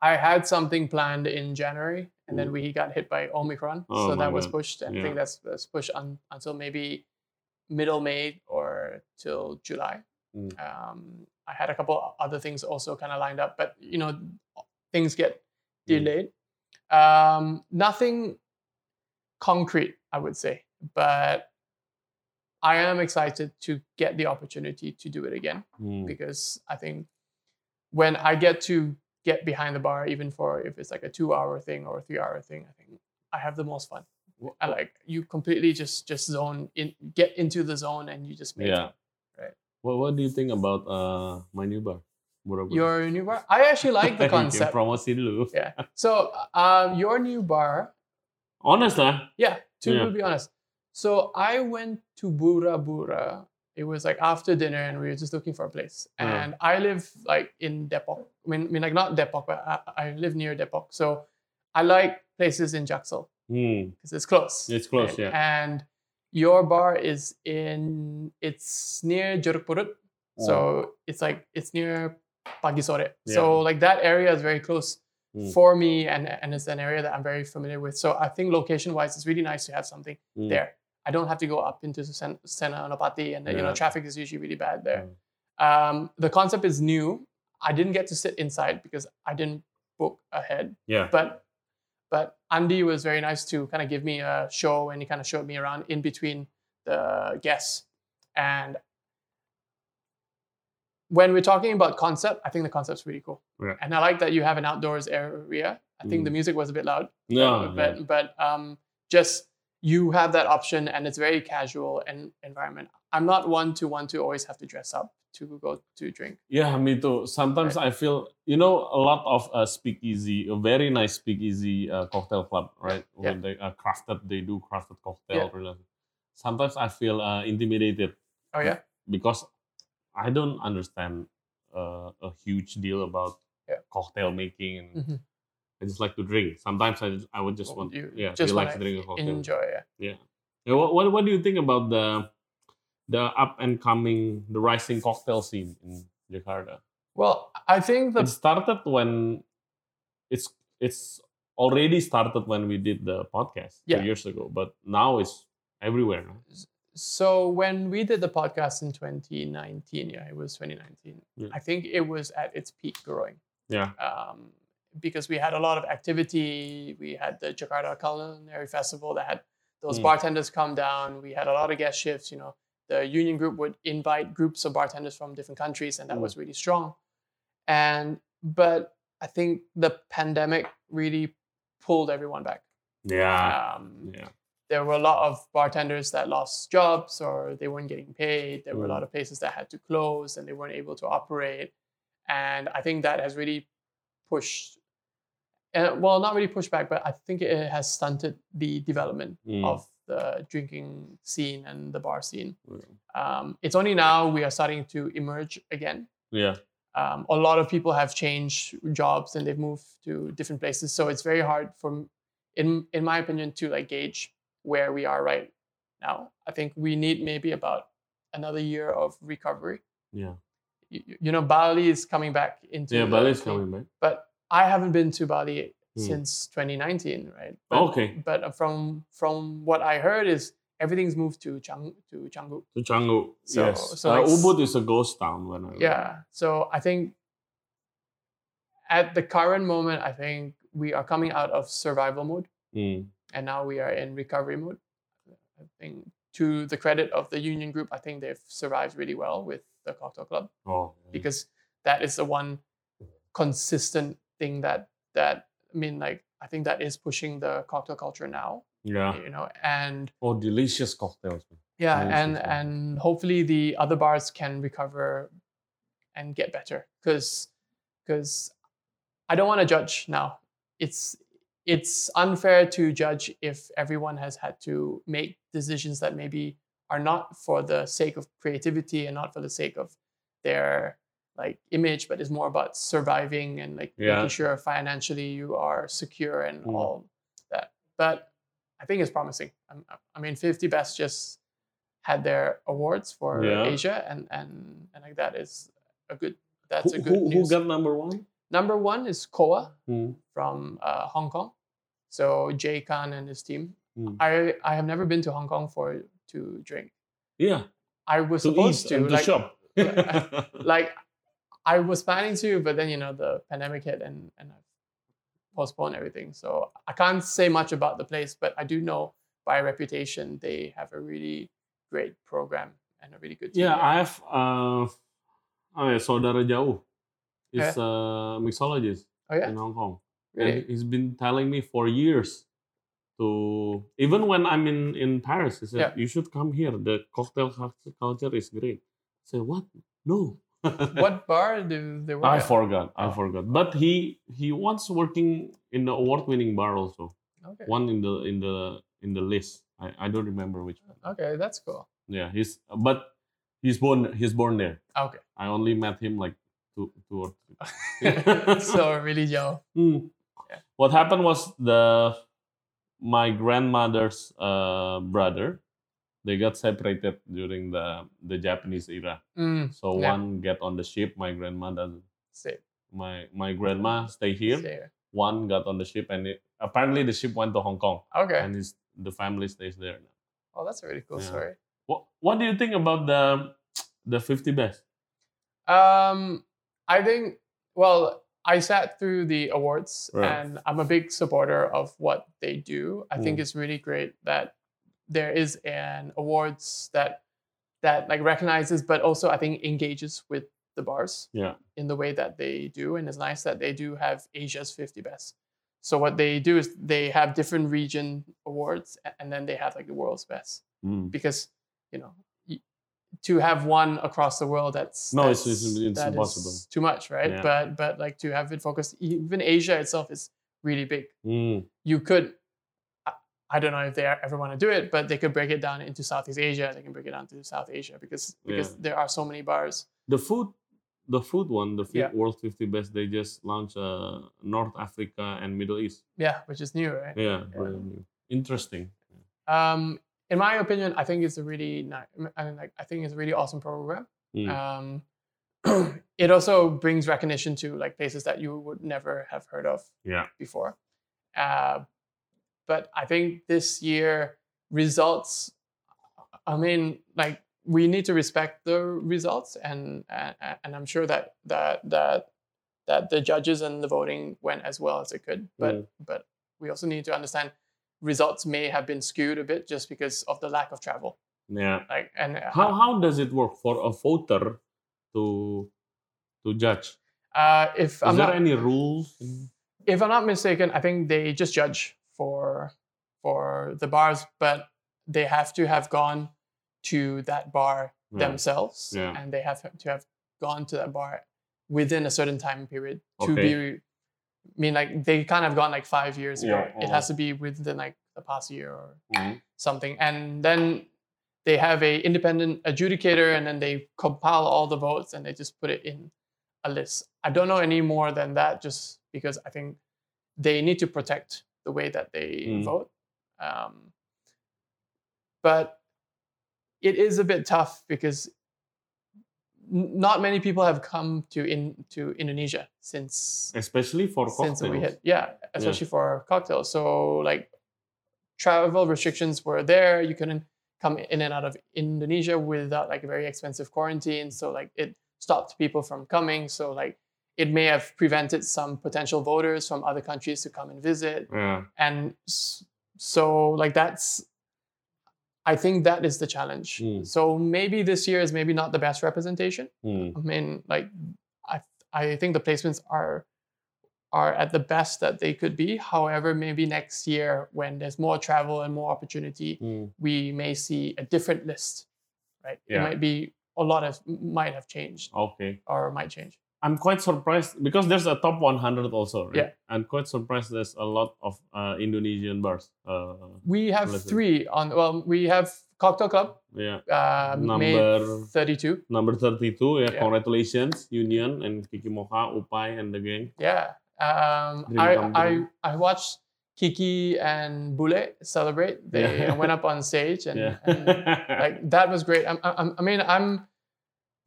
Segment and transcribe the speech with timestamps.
[0.00, 2.52] I had something planned in January, and then Mm.
[2.52, 4.52] we got hit by Omicron, Oh so that was God.
[4.52, 4.82] pushed.
[4.82, 7.04] And I think that's, that's pushed on, until maybe
[7.68, 10.02] middle May or till July.
[10.36, 10.50] Mm.
[10.58, 14.18] Um, I had a couple other things also kind of lined up, but you know,
[14.92, 15.42] things get
[15.88, 16.04] Mm.
[16.04, 16.28] delayed.
[16.90, 18.38] Um, nothing
[19.40, 21.50] concrete, I would say, but
[22.62, 26.06] I am excited to get the opportunity to do it again Mm.
[26.06, 27.08] because I think
[27.90, 31.58] when I get to get behind the bar, even for if it's like a two-hour
[31.60, 33.00] thing or a three-hour thing, I think
[33.32, 34.04] I have the most fun.
[34.60, 38.56] I like you completely just just zone in, get into the zone, and you just
[38.56, 38.90] make Yeah.
[39.82, 42.00] What What do you think about uh, my new bar?
[42.46, 42.74] Bora-bora.
[42.74, 43.44] Your new bar?
[43.50, 44.74] I actually like the concept.
[44.74, 45.46] promosi dulu.
[45.54, 45.74] Yeah.
[45.94, 47.94] So, um, your new bar,
[48.62, 49.30] Honest lah.
[49.38, 50.10] yeah, to Yeah.
[50.10, 50.50] be honest.
[50.94, 53.46] So, I went to Bura Bura.
[53.74, 56.06] It was like after dinner, and we were just looking for a place.
[56.18, 58.26] And I live like in Depok.
[58.44, 60.90] I mean, I mean like not Depok, but I, I live near Depok.
[60.90, 61.26] So,
[61.74, 63.94] I like places in Jaksel Hmm.
[64.02, 64.66] because it's close.
[64.68, 65.30] It's close, right?
[65.30, 65.32] yeah.
[65.32, 65.86] And
[66.32, 69.88] your bar is in, it's near Jeruk Purut.
[70.38, 72.16] So, it's like, it's near
[72.62, 73.08] Pagi Sore.
[73.26, 74.98] So, like that area is very close
[75.34, 75.48] Hmm.
[75.50, 77.96] for me and, and it's an area that I'm very familiar with.
[77.96, 80.48] So I think location wise, it's really nice to have something Hmm.
[80.50, 80.74] there.
[81.06, 84.04] I don't have to go up into the Sen- Sena Anopati and you know traffic
[84.04, 85.08] is usually really bad there.
[85.58, 85.64] Hmm.
[85.66, 87.26] Um, the concept is new.
[87.62, 89.62] I didn't get to sit inside because I didn't
[89.98, 91.08] book ahead, Yeah.
[91.10, 91.41] but
[92.12, 95.20] but Andy was very nice to kind of give me a show and he kind
[95.22, 96.46] of showed me around in between
[96.84, 97.84] the guests.
[98.36, 98.76] And
[101.08, 103.40] when we're talking about concept, I think the concept's really cool.
[103.60, 103.74] Yeah.
[103.80, 105.80] And I like that you have an outdoors area.
[106.00, 106.38] I think the Mm.
[106.38, 107.72] music was a bit loud No.
[107.76, 108.78] but but um,
[109.10, 109.48] just
[109.80, 112.88] you have that option and it's very casual and environment.
[113.12, 116.38] I'm not one to want to always have to dress up to go to drink.
[116.48, 117.26] Yeah, me too.
[117.26, 122.06] Sometimes I feel, you know, a lot of uh, speakeasy, a very nice speakeasy uh,
[122.06, 123.04] cocktail club, right?
[123.20, 123.30] Yeah.
[123.30, 125.50] When they uh, crafted, they do crafted cocktail.
[125.52, 125.84] related.
[126.34, 128.14] Sometimes I feel uh, intimidated
[128.54, 129.44] Oh yeah, because
[130.14, 131.26] I don't understand
[131.74, 133.80] uh, a huge deal about Yeah.
[133.90, 135.20] cocktail making, and Mhm.
[135.80, 136.58] I just like to drink.
[136.58, 139.06] Sometimes I just, I would just Well, want, you yeah, just relax, wanna drink a
[139.06, 139.28] cocktail.
[139.36, 139.64] enjoy.
[139.98, 140.16] Yeah.
[140.64, 142.30] Yeah, what, what what do you think about the
[143.12, 146.80] the up and coming, the rising cocktail scene in Jakarta?
[147.14, 149.44] Well, I think that it started when
[150.30, 150.48] it's
[150.80, 151.20] it's
[151.58, 153.98] already started when we did the podcast Yeah.
[153.98, 155.46] two years ago, but now it's
[155.80, 156.24] everywhere.
[156.26, 156.36] no?
[156.94, 161.20] so when we did the podcast in 2019, yeah, it was 2019.
[161.36, 161.48] Yeah.
[161.52, 163.36] I think it was at its peak growing.
[163.68, 163.90] Yeah.
[164.08, 164.52] um,
[165.00, 166.96] because we had a lot of activity.
[167.00, 169.40] We had the Jakarta Culinary Festival that had
[169.80, 170.02] those Mm.
[170.02, 171.22] bartenders come down.
[171.22, 172.30] We had a lot of guest shifts.
[172.30, 172.54] You know,
[172.92, 176.26] the union group would invite groups of bartenders from different countries, and that Mm.
[176.26, 176.94] was really strong.
[177.68, 181.24] And but I think the pandemic really
[181.86, 182.60] pulled everyone back.
[183.04, 183.74] Yeah.
[183.76, 184.28] Um, Yeah.
[184.68, 188.64] there were a lot of bartenders that lost jobs or they weren't getting paid.
[188.64, 188.96] There were a Mm.
[188.96, 191.68] lot of places that had to close and they weren't able to operate.
[192.28, 193.68] And I think that has really
[194.32, 194.78] pushed,
[195.74, 199.64] uh, well, not really pushed back, but I think it has stunted the development Mm.
[199.64, 202.56] of the drinking scene and the bar scene.
[202.68, 202.80] Yeah.
[203.14, 206.08] Um, it's only now we are starting to emerge again.
[206.30, 206.56] Yeah.
[206.94, 211.08] Um, a lot of people have changed jobs and they've moved to different places, so
[211.08, 212.04] it's very hard for,
[212.56, 215.50] in in my opinion, to like gauge where we are right
[216.02, 216.30] now.
[216.46, 217.86] I think we need maybe about
[218.34, 219.80] another year of recovery.
[220.12, 220.34] Yeah.
[220.90, 223.06] You, you know, Bali is coming back into Yeah.
[223.06, 223.84] Bali is coming back.
[224.00, 226.00] but I haven't been to Bali Hmm.
[226.02, 227.56] since 2019, right?
[227.68, 228.22] But, Okay.
[228.24, 232.62] But from from what I heard is everything's moved to Chang to Canggu.
[232.74, 233.34] To Canggu.
[233.44, 234.00] So- yes.
[234.00, 236.22] so uh, like Ubud is a ghost town when I Yeah.
[236.30, 237.14] So I think
[238.88, 243.08] at the current moment, I think we are coming out of survival mode Mm.
[243.34, 244.78] and now we are in recovery mode.
[245.60, 249.44] I think to the credit of the union group, I think they've survived really well
[249.44, 250.94] with the cocktail club Oh.
[251.12, 251.46] because
[251.84, 252.60] that is the one
[253.34, 258.26] consistent thing that that I mean like I think that is pushing the cocktail culture
[258.28, 259.14] now, Yeah.
[259.16, 261.44] you know, and Oh, delicious cocktails.
[261.78, 265.30] yeah, Nice, and and hopefully the other bars can recover
[266.14, 267.48] and get better because
[268.04, 268.52] because
[269.28, 270.40] I don't want to judge now.
[270.78, 271.16] It's
[271.64, 276.56] it's unfair to judge if everyone has had to make decisions that maybe
[276.90, 279.96] are not for the sake of creativity and not for the sake of
[280.42, 280.98] their
[281.36, 284.16] like image, but it's more about surviving and like Yeah.
[284.16, 286.74] making sure financially you are secure and Mm.
[286.74, 287.04] all
[287.50, 287.72] that.
[287.96, 288.30] But
[288.80, 289.50] I think it's promising.
[289.70, 289.84] I'm-
[290.14, 291.40] I mean, 50 Best just
[292.02, 293.64] had their awards for Yeah.
[293.64, 295.70] Asia, and and and like that is
[296.10, 296.36] a good.
[296.68, 298.26] That's Who, a good who, who got number one?
[298.50, 300.14] Number one is Coa Mm.
[300.34, 301.52] from uh, Hong Kong.
[302.10, 303.76] So Jay Khan and his team.
[303.96, 304.16] Mm.
[304.20, 306.92] I I have never been to Hong Kong for to drink.
[307.38, 307.62] Yeah.
[308.06, 309.56] I was To supposed to like shop.
[310.54, 310.90] like
[311.64, 314.56] I was planning to, but then you know the pandemic hit and and I
[315.54, 316.32] postponed everything.
[316.32, 319.14] So I can't say much about the place, but I do know
[319.44, 321.50] by reputation they have a really
[321.90, 322.70] great program
[323.02, 323.64] and a really good team.
[323.64, 323.84] Yeah, there.
[323.84, 324.86] I have uh,
[325.76, 326.80] oh yeah, saudara jauh.
[327.52, 329.98] He's a mixologist oh yeah, in Hong Kong,
[330.34, 330.52] really.
[330.52, 332.46] and he's been telling me for years
[333.18, 335.92] to even when I'm in in Paris, he said Yeah.
[335.96, 336.72] you should come here.
[336.72, 338.80] The cocktail culture- culture is great.
[338.80, 339.64] I said what?
[340.06, 342.46] No, what bar do they work I at?
[342.46, 342.92] forgot.
[342.96, 343.12] I Oh.
[343.12, 343.50] forgot.
[343.52, 347.14] But he he once working in the award-winning bar also.
[347.44, 347.64] Okay.
[347.66, 349.62] One in the in the in the list.
[349.80, 350.96] I, I don't remember which one.
[351.14, 351.88] Okay, that's cool.
[352.06, 353.10] Yeah, he's but
[353.62, 354.80] he's born he's born there.
[354.96, 355.18] Okay.
[355.36, 356.34] I only met him like
[356.76, 358.60] two two or three.
[358.60, 359.58] so really young.
[359.74, 360.10] Hmm.
[360.50, 360.60] Yeah.
[360.76, 362.14] What happened was the
[363.00, 365.61] my grandmother's uh, brother.
[366.24, 369.22] They got separated during the the Japanese era.
[369.36, 370.12] Mm, So Yeah.
[370.14, 371.16] one get on the ship.
[371.16, 371.98] My grandmother,
[372.30, 372.58] same.
[372.92, 374.58] my my grandma stay here.
[374.62, 374.86] Same.
[375.10, 378.38] One got on the ship, and it, apparently the ship went to Hong Kong, Okay.
[378.40, 380.14] and his, the family stays there now.
[380.54, 381.26] Oh, that's a really cool Yeah.
[381.26, 381.52] story.
[381.86, 383.52] What What do you think about the
[384.06, 384.82] the fifty best?
[385.66, 386.44] Um,
[386.88, 387.38] I think.
[387.74, 390.28] Well, I sat through the awards, Right.
[390.44, 393.06] and I'm a big supporter of what they do.
[393.10, 393.42] I think Mm.
[393.42, 394.54] it's really great that
[395.12, 397.22] there is an awards that
[397.82, 400.44] that like recognizes, but also I think engages with
[400.76, 401.54] the bars Yeah.
[401.76, 405.00] in the way that they do, and it's nice that they do have Asia's 50
[405.02, 405.34] best.
[405.82, 409.86] So what they do is they have different region awards, and then they have like
[409.86, 411.10] the world's best Mm.
[411.10, 411.48] because
[411.92, 412.12] you know
[413.22, 416.52] to have one across the world that's No, it's- that's- it's- it's that is impossible.
[416.70, 417.42] too much right Yeah.
[417.42, 420.30] but but like to have it focused even asia itself is
[420.62, 421.66] really big Mm.
[421.84, 422.34] you could
[423.52, 425.60] I- don't know if they ever want to do it but they could break it
[425.66, 428.80] down into southeast asia they can break it down to south asia because because Yeah.
[428.84, 430.48] there are so many bars The food,
[431.16, 432.10] the food one, the Yeah.
[432.18, 432.88] world fifty best.
[432.96, 435.98] They just launched uh, North Africa and Middle East.
[436.16, 438.00] yeah which is new right Yeah, brand new.
[438.38, 438.84] Interesting.
[439.56, 439.82] um
[440.32, 442.06] in my opinion i think it's a really nice
[442.38, 444.04] i mean like i think it's a really awesome program
[444.34, 444.48] Mm.
[444.48, 444.86] um
[446.24, 450.26] it also brings recognition to like places that you would never have heard of Yeah.
[450.38, 450.70] before.
[451.36, 451.84] Uh,
[452.66, 454.38] but I think this year
[454.70, 455.52] results.
[456.46, 461.34] I mean, like we need to respect the results, and and, and I'm sure that
[461.46, 462.28] that that
[462.88, 465.48] that the judges and the voting went as well as it could.
[465.58, 465.86] But Mm.
[466.04, 466.26] but
[466.60, 467.52] we also need to understand
[468.00, 471.18] results may have been skewed a bit just because of the lack of travel.
[471.48, 471.84] Yeah.
[471.88, 474.58] Like and How how does it work for a voter
[475.14, 475.70] to
[476.44, 476.98] to judge?
[477.34, 479.14] uh, if Is I'm there not any rules?
[479.86, 482.72] if I'm not mistaken, I think they just judge for
[483.22, 484.68] for the bars, but
[485.06, 486.28] they have to have gone
[486.82, 488.18] to that bar Yeah.
[488.26, 489.16] themselves, Yeah.
[489.16, 490.04] and they have to have
[490.40, 491.24] gone to that bar
[491.68, 493.42] within a certain time period to Okay.
[493.42, 493.80] be.
[494.44, 496.58] I mean, like they can't have gone like five years ago.
[496.58, 496.94] Yeah, It uh-huh.
[496.94, 499.40] has to be within like the past year or Mm.
[499.56, 500.86] something, and then
[501.44, 505.60] they have a independent adjudicator, and then they compile all the votes and they just
[505.60, 506.10] put it in
[506.64, 507.08] a list.
[507.22, 509.78] I don't know any more than that, just because I think
[510.36, 512.64] they need to protect the way that they Mm.
[512.64, 512.90] vote.
[513.38, 513.92] Um,
[515.42, 515.80] but
[516.80, 518.28] it is a bit tough because
[519.72, 524.68] n- not many people have come to in to Indonesia since Especially for since we
[524.68, 524.92] cocktails.
[524.92, 527.50] hit yeah especially for cocktails so like
[528.38, 530.44] travel restrictions were there you couldn't
[530.80, 534.96] come in and out of indonesia without like a very expensive quarantine so like it
[535.20, 536.98] stopped people from coming so like
[537.36, 541.64] it may have prevented some potential voters from other countries to come and visit Yeah.
[541.78, 542.14] and
[542.98, 544.24] so like that's
[545.46, 547.06] i think that is the challenge Mm.
[547.06, 550.16] so maybe this year is maybe not the best representation Mm.
[550.16, 550.86] I mean, like,
[551.54, 551.60] I
[551.92, 553.26] I think the placements are
[554.12, 555.78] are at the best that they could be.
[555.78, 559.90] However, maybe next year when there's more travel and more opportunity, Mm.
[559.98, 561.86] we may see a different list,
[562.44, 562.60] right?
[562.68, 562.76] Yeah.
[562.76, 565.60] It might be a lot of might have changed Okay.
[565.66, 566.38] or might change.
[566.62, 569.36] I'm quite surprised because there's a top 100 also, right?
[569.36, 569.48] Yeah.
[569.68, 572.70] I'm quite surprised there's a lot of uh, Indonesian bars.
[572.86, 574.08] Uh, We have Listen.
[574.08, 574.70] three on.
[574.70, 576.78] Well, we have Cocktail Club, yeah.
[576.86, 578.82] uh, Number- 32.
[578.88, 579.98] Number 32, yeah, Yeah.
[579.98, 583.32] Congratulations, Union and Kiki Moka, Upai, and the gang.
[583.38, 583.74] Yeah.
[583.98, 585.26] Um, I, I.
[585.64, 586.18] I watched
[586.56, 588.78] Kiki and Bule celebrate.
[588.90, 589.34] They Yeah.
[589.40, 590.56] went up on stage and, Yeah.
[590.64, 590.86] and
[591.42, 592.26] like that was great.
[592.26, 593.46] I'm, I'm, I mean, I'm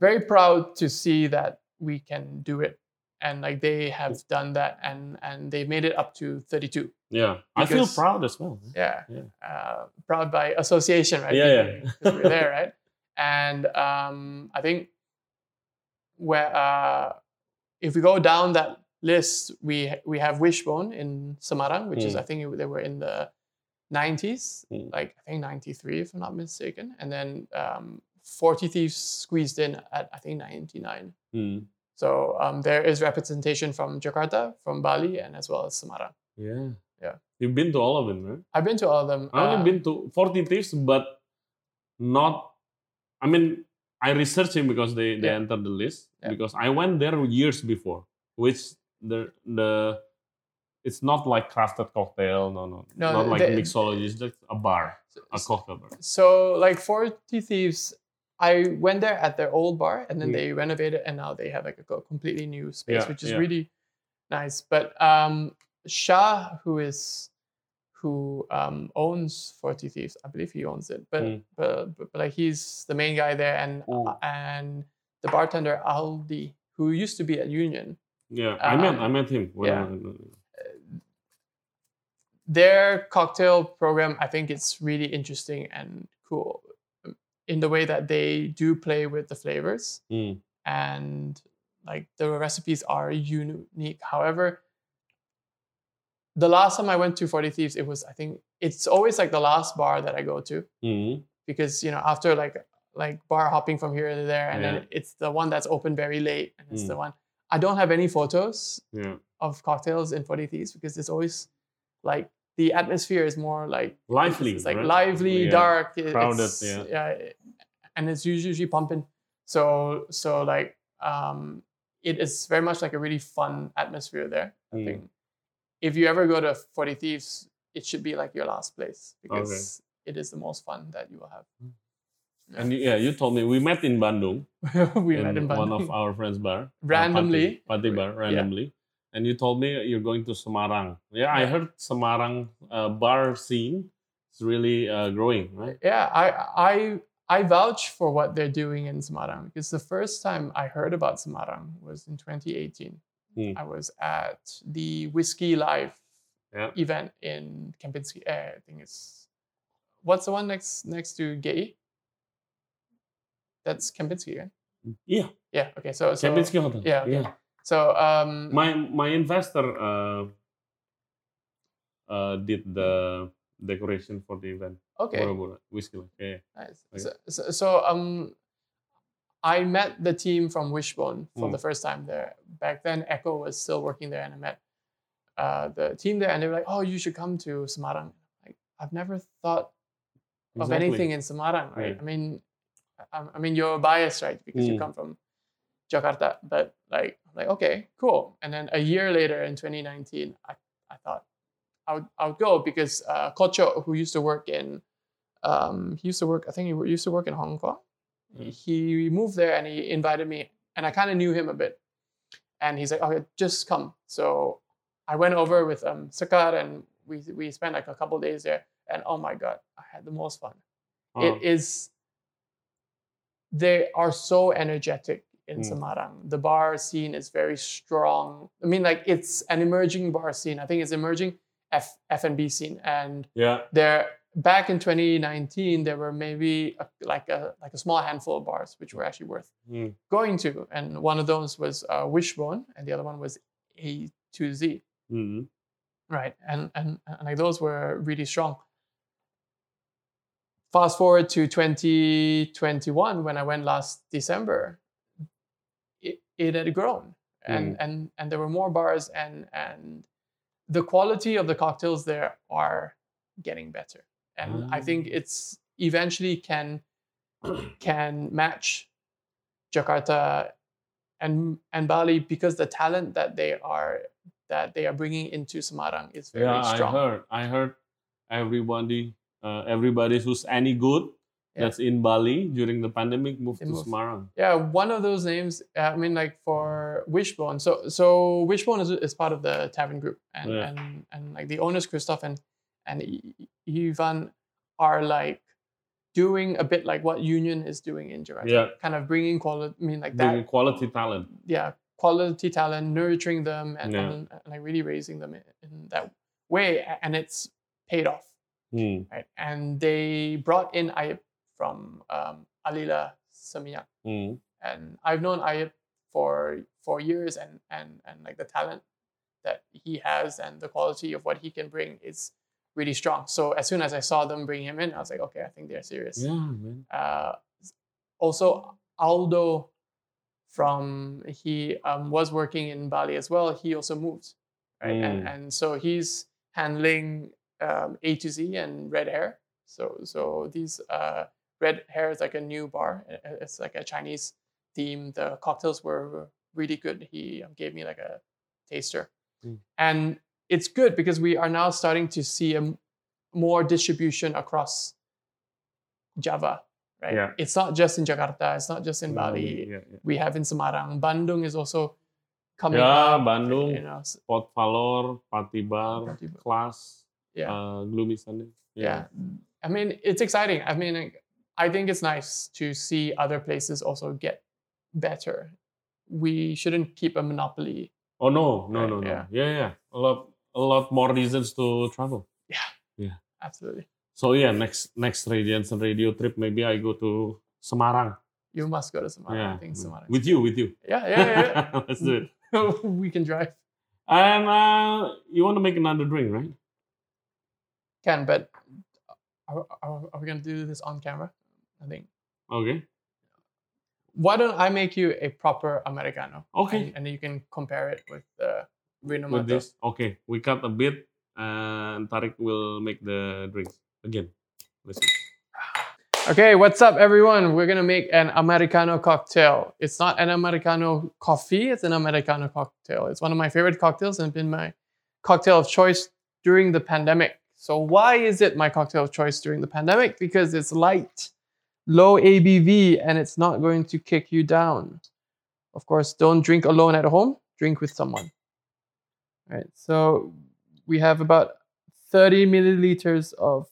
[0.02, 2.80] very proud to see that we can do it,
[3.22, 6.90] and like they have done that, and and they made it up to 32.
[7.10, 7.38] yeah.
[7.56, 8.60] I feel proud as well.
[8.76, 9.30] Yeah, Yeah.
[9.42, 11.36] Uh, proud by association, right?
[11.38, 12.12] Yeah, yeah.
[12.12, 12.72] We're there, right?
[13.18, 14.90] And um, I think
[16.18, 17.14] where uh,
[17.82, 22.20] if we go down that list, we we have Wishbone in Semarang, which is Mm.
[22.20, 23.30] I think they were in the
[23.94, 24.92] 90s, Mm.
[24.92, 29.76] like I think 93 if I'm not mistaken, and then um, 40 Thieves squeezed in
[29.94, 31.14] at I think 99.
[31.32, 31.60] Hmm.
[31.96, 36.12] So um, there is representation from Jakarta, from Bali, and as well as Semarang.
[36.38, 36.70] Yeah.
[37.02, 37.16] Yeah.
[37.40, 38.40] You've been to all of them, right?
[38.54, 39.30] I've been to all of them.
[39.34, 41.22] I only uh, been to 40 Thieves, but
[42.00, 42.52] not.
[43.22, 43.64] I mean,
[44.02, 45.36] I researched him because they they Yeah.
[45.42, 46.30] entered the list Yeah.
[46.30, 48.06] because I went there years before,
[48.36, 48.60] which
[49.02, 50.00] the the
[50.84, 54.06] it's not like crafted cocktail, no, no, No, not like they- mixology.
[54.06, 54.98] It's just a bar,
[55.34, 55.90] a cocktail bar.
[56.00, 57.94] So like Forty Thieves,
[58.40, 60.34] I went there at their old bar and then Mm.
[60.34, 63.38] they renovated and now they have like a completely new space, Yeah, which is yeah.
[63.38, 63.72] really
[64.30, 64.62] nice.
[64.62, 65.56] But um
[65.88, 67.30] Shah, who is
[68.02, 71.42] who um owns Forty Thieves, I believe he owns it, but, Mm.
[71.56, 74.18] but, but but like he's the main guy there and Mm.
[74.22, 74.84] and
[75.22, 77.98] the bartender Aldi, who used to be at Union.
[78.30, 79.52] Yeah, I met Um, I met him.
[79.56, 79.88] Yeah.
[82.48, 86.65] Their cocktail program i think it's really interesting and cool um,
[87.48, 90.40] in the way that they do play with the flavors Mm.
[90.66, 91.42] and
[91.86, 94.62] like the recipes are unique however
[96.36, 99.32] the last time i went to 40 thieves it was i think it's always like
[99.32, 101.24] the last bar that i go to Mm.
[101.48, 102.56] because you know after like
[102.96, 104.72] like bar hopping from here to there and Yeah.
[104.80, 106.88] then it's the one that's open very late and it's Mm.
[106.88, 107.14] the one
[107.52, 111.50] i don't have any photos Yeah, of cocktails in 40 Thieves because it's always
[112.04, 114.54] like the atmosphere is more like lively.
[114.56, 114.86] it's like right?
[114.86, 115.52] lively, Yeah.
[115.52, 117.16] dark, it- Crowded, it's- yeah.
[117.96, 119.06] and it's usually pumping.
[119.46, 121.62] So so like um,
[122.04, 124.54] it is very much like a really fun atmosphere there.
[124.74, 124.86] I Mm.
[124.86, 125.10] think
[125.82, 129.82] if you ever go to 40 Thieves, it should be like your last place because
[130.06, 131.46] it is the most fun that you will have.
[132.56, 134.46] And yeah, you told me we met in Bandung.
[134.96, 136.62] we met in one of our friends' bar.
[136.62, 137.62] uh, Randomly.
[137.68, 138.20] Pati, Pati bar, Yeah.
[138.22, 138.74] randomly.
[139.16, 140.98] And you told me you're going to Semarang.
[141.10, 143.88] Yeah, I heard Semarang uh, bar scene
[144.36, 145.80] is really uh, growing, right?
[145.80, 146.28] yeah i
[146.60, 146.74] i
[147.32, 151.16] i vouch for what they're doing in Semarang because the first time i heard about
[151.24, 153.00] Semarang was in 2018
[153.36, 153.52] Hmm.
[153.56, 155.96] i was at the whiskey live
[156.56, 156.72] Yeah.
[156.76, 159.28] event in kempinski eh, i think it's
[160.08, 161.76] what's the one next next to gay
[163.64, 164.52] that's kempinski right?
[165.08, 166.82] Yeah, yeah okay so so Kempinski Hotel.
[166.86, 167.12] yeah, okay.
[167.24, 167.32] yeah.
[167.66, 170.30] So um My my investor uh,
[172.08, 174.78] uh, did the decoration for the event.
[175.00, 175.98] okay Bora-Bora, whiskey.
[176.20, 176.86] Yeah, Nice.
[176.94, 177.02] Okay.
[177.02, 178.36] So, so, so um,
[179.44, 181.54] I met the team from Wishbone for Mm.
[181.54, 182.36] the first time there.
[182.62, 184.58] Back then, Echo was still working there, and I met
[185.38, 188.14] uh, the team there, and they were like, "Oh, you should come to Semarang."
[188.46, 189.70] Like, I've never thought
[190.56, 190.86] of Exactly.
[190.88, 191.94] anything in Semarang, right?
[191.94, 192.02] Yeah.
[192.02, 192.42] I mean,
[193.12, 194.40] I, I mean, you're biased, right?
[194.46, 194.82] Because you Mm.
[194.82, 195.10] come from
[195.92, 198.38] Jakarta, but like, like, okay, cool.
[198.42, 200.54] And then a year later, in 2019, I,
[200.90, 201.24] I thought
[201.88, 204.82] I would, I would go because uh, Kocho, who used to work in,
[205.44, 207.78] um, he used to work, I think he used to work in Hong Kong.
[208.38, 208.50] Mm.
[208.50, 211.80] He moved there and he invited me, and I kind of knew him a bit.
[212.62, 213.94] And he's like, okay, just come.
[214.08, 214.62] So
[215.08, 218.66] I went over with um, Sakar and we, we spent like a couple days there.
[218.92, 220.54] And oh my God, I had the most fun.
[221.16, 221.90] Oh, It is,
[223.52, 225.70] they are so energetic in Mm.
[225.72, 226.30] Semarang.
[226.30, 228.50] The bar scene is very strong.
[228.64, 230.60] I mean, like it's an emerging bar scene.
[230.60, 231.38] I think it's emerging
[231.72, 232.80] F F&B scene.
[232.84, 233.62] And yeah.
[233.72, 238.46] there, back in 2019, there were maybe a, like a like a small handful of
[238.46, 239.94] bars which were actually worth Mm.
[240.10, 240.68] going to.
[240.72, 243.38] And one of those was uh, Wishbone, and the other one was
[243.78, 244.82] A to Z.
[245.12, 245.48] Mhm.
[246.10, 246.36] Right.
[246.48, 248.58] And, and and like those were really strong.
[250.74, 254.80] Fast forward to 2021 when I went last December,
[256.38, 257.16] it, had grown.
[257.48, 260.04] And, and and there were more bars and and
[260.68, 262.96] the quality of the cocktails there are
[263.44, 264.04] getting better.
[264.36, 265.18] And I think Ah.
[265.22, 266.82] it's eventually can
[267.80, 268.90] can match
[269.74, 270.52] Jakarta
[271.22, 274.02] and and Bali because the talent that they are
[274.50, 277.24] that they are bringing into Semarang is very Yeah, I heard.
[277.30, 277.76] I heard
[278.30, 281.10] everybody, uh, everybody who's any good
[281.56, 281.64] Yeah.
[281.64, 283.88] that's in Bali during the pandemic moved They to moved.
[283.88, 284.28] Semarang.
[284.36, 285.62] Yeah, one of those names.
[285.78, 287.60] uh, I mean, like for Wishbone.
[287.60, 290.70] So so Wishbone is, is part of the Tavern Group, and Yeah.
[290.70, 292.40] and and like the owners Christoph and
[292.86, 294.32] and I- Ivan
[294.80, 295.42] are like
[296.14, 298.48] doing a bit like what Union is doing in Jakarta.
[298.50, 298.68] Yeah.
[298.82, 299.76] kind of bringing quality.
[299.82, 300.48] I mean, like Bringing that.
[300.48, 301.28] quality talent.
[301.46, 304.02] Yeah, quality talent, nurturing them, and, Yeah.
[304.02, 306.12] and, and like really raising them in, in that
[306.50, 307.50] way, and it's
[307.90, 308.24] paid off.
[308.72, 309.04] Hmm.
[309.12, 311.20] Right, and they brought in Ayub
[311.58, 314.36] from um, Alila Seminyak Hmm.
[314.62, 315.72] and I've known Ayub
[316.14, 318.82] for four years, and and and like the talent
[319.44, 322.32] that he has and the quality of what he can bring is
[322.76, 323.28] really strong.
[323.28, 325.50] So as soon as I saw them bring him in, I was like, okay, I
[325.50, 326.18] think they're serious.
[326.22, 326.86] Yeah, man.
[326.92, 327.34] Uh,
[328.20, 329.70] also, Aldo
[330.50, 333.54] from he um, was working in Bali as well.
[333.54, 334.34] He also moved,
[334.82, 334.92] right?
[335.04, 335.34] And Mm.
[335.34, 339.40] and so he's handling um, A to Z and Red Air.
[339.66, 341.26] So so these uh,
[341.66, 342.92] Red Hair is like a new bar.
[343.44, 344.26] It's like a Chinese
[344.76, 345.02] theme.
[345.18, 347.08] The cocktails were really good.
[347.12, 348.22] He um, gave me like a
[348.72, 349.04] taster,
[349.46, 349.58] Mm.
[349.78, 350.00] and
[350.50, 352.64] it's good because we are now starting to see a
[353.46, 354.74] more distribution across
[356.18, 356.54] Java.
[357.02, 357.14] Right.
[357.14, 357.30] Yeah.
[357.38, 358.56] It's not just in Jakarta.
[358.58, 359.46] It's not just in Bali.
[359.70, 360.00] Yeah, yeah.
[360.04, 361.00] We have in Semarang.
[361.04, 361.82] Bandung is also
[362.58, 363.22] coming Ya, up.
[363.28, 366.40] Bandung, You know, Port Valor, Patibar, Patibar.
[366.42, 366.78] Kelas,
[367.36, 367.52] yeah.
[367.52, 368.50] uh, Gloomy Sunday.
[368.76, 369.08] yeah
[369.64, 370.96] i mean it's exciting i mean
[371.58, 374.42] i think it's nice to see other places also get
[374.94, 375.52] better
[376.10, 379.08] we shouldn't keep a monopoly Oh no, no, Right, no, no.
[379.12, 379.26] yeah.
[379.30, 379.72] Yeah, yeah.
[379.92, 382.26] A lot, a lot more reasons to travel.
[382.48, 382.64] Yeah.
[382.96, 383.16] Yeah.
[383.44, 388.16] Absolutely So yeah, next next Ray Janssen radio trip, maybe I go to Semarang.
[388.56, 389.36] you must go to Semarang.
[389.36, 390.72] yeah, i think Semarang with you, with you.
[390.88, 392.26] yeah yeah yeah, Let's do it.
[393.04, 393.52] we can drive
[394.08, 396.54] And uh, you want to make another drink, right?
[398.08, 398.50] can but
[399.52, 401.32] are, are, are we gonna do this on camera
[401.86, 402.06] i think
[402.52, 402.84] Okay.
[404.14, 406.78] why don't i make you a proper americano Okay.
[406.78, 408.66] and, and then you can compare it with the
[409.06, 410.18] Reno With this, okay.
[410.26, 411.06] We cut a bit,
[411.38, 414.30] and Tarik will make the drinks again.
[414.84, 415.12] Let's see.
[416.32, 417.54] Okay, what's up, everyone?
[417.54, 419.76] We're gonna make an Americano cocktail.
[419.80, 423.06] It's not an Americano coffee, it's an Americano cocktail.
[423.14, 424.74] It's one of my favorite cocktails and been my
[425.22, 426.10] cocktail of choice
[426.44, 427.40] during the pandemic.
[427.56, 430.18] So, why is it my cocktail of choice during the pandemic?
[430.18, 431.30] Because it's light,
[431.88, 435.00] low ABV, and it's not going to kick you down.
[435.74, 438.32] Of course, don't drink alone at home, drink with someone.
[439.50, 440.34] All right, so
[440.88, 441.58] we have about
[442.12, 443.68] 30 milliliters of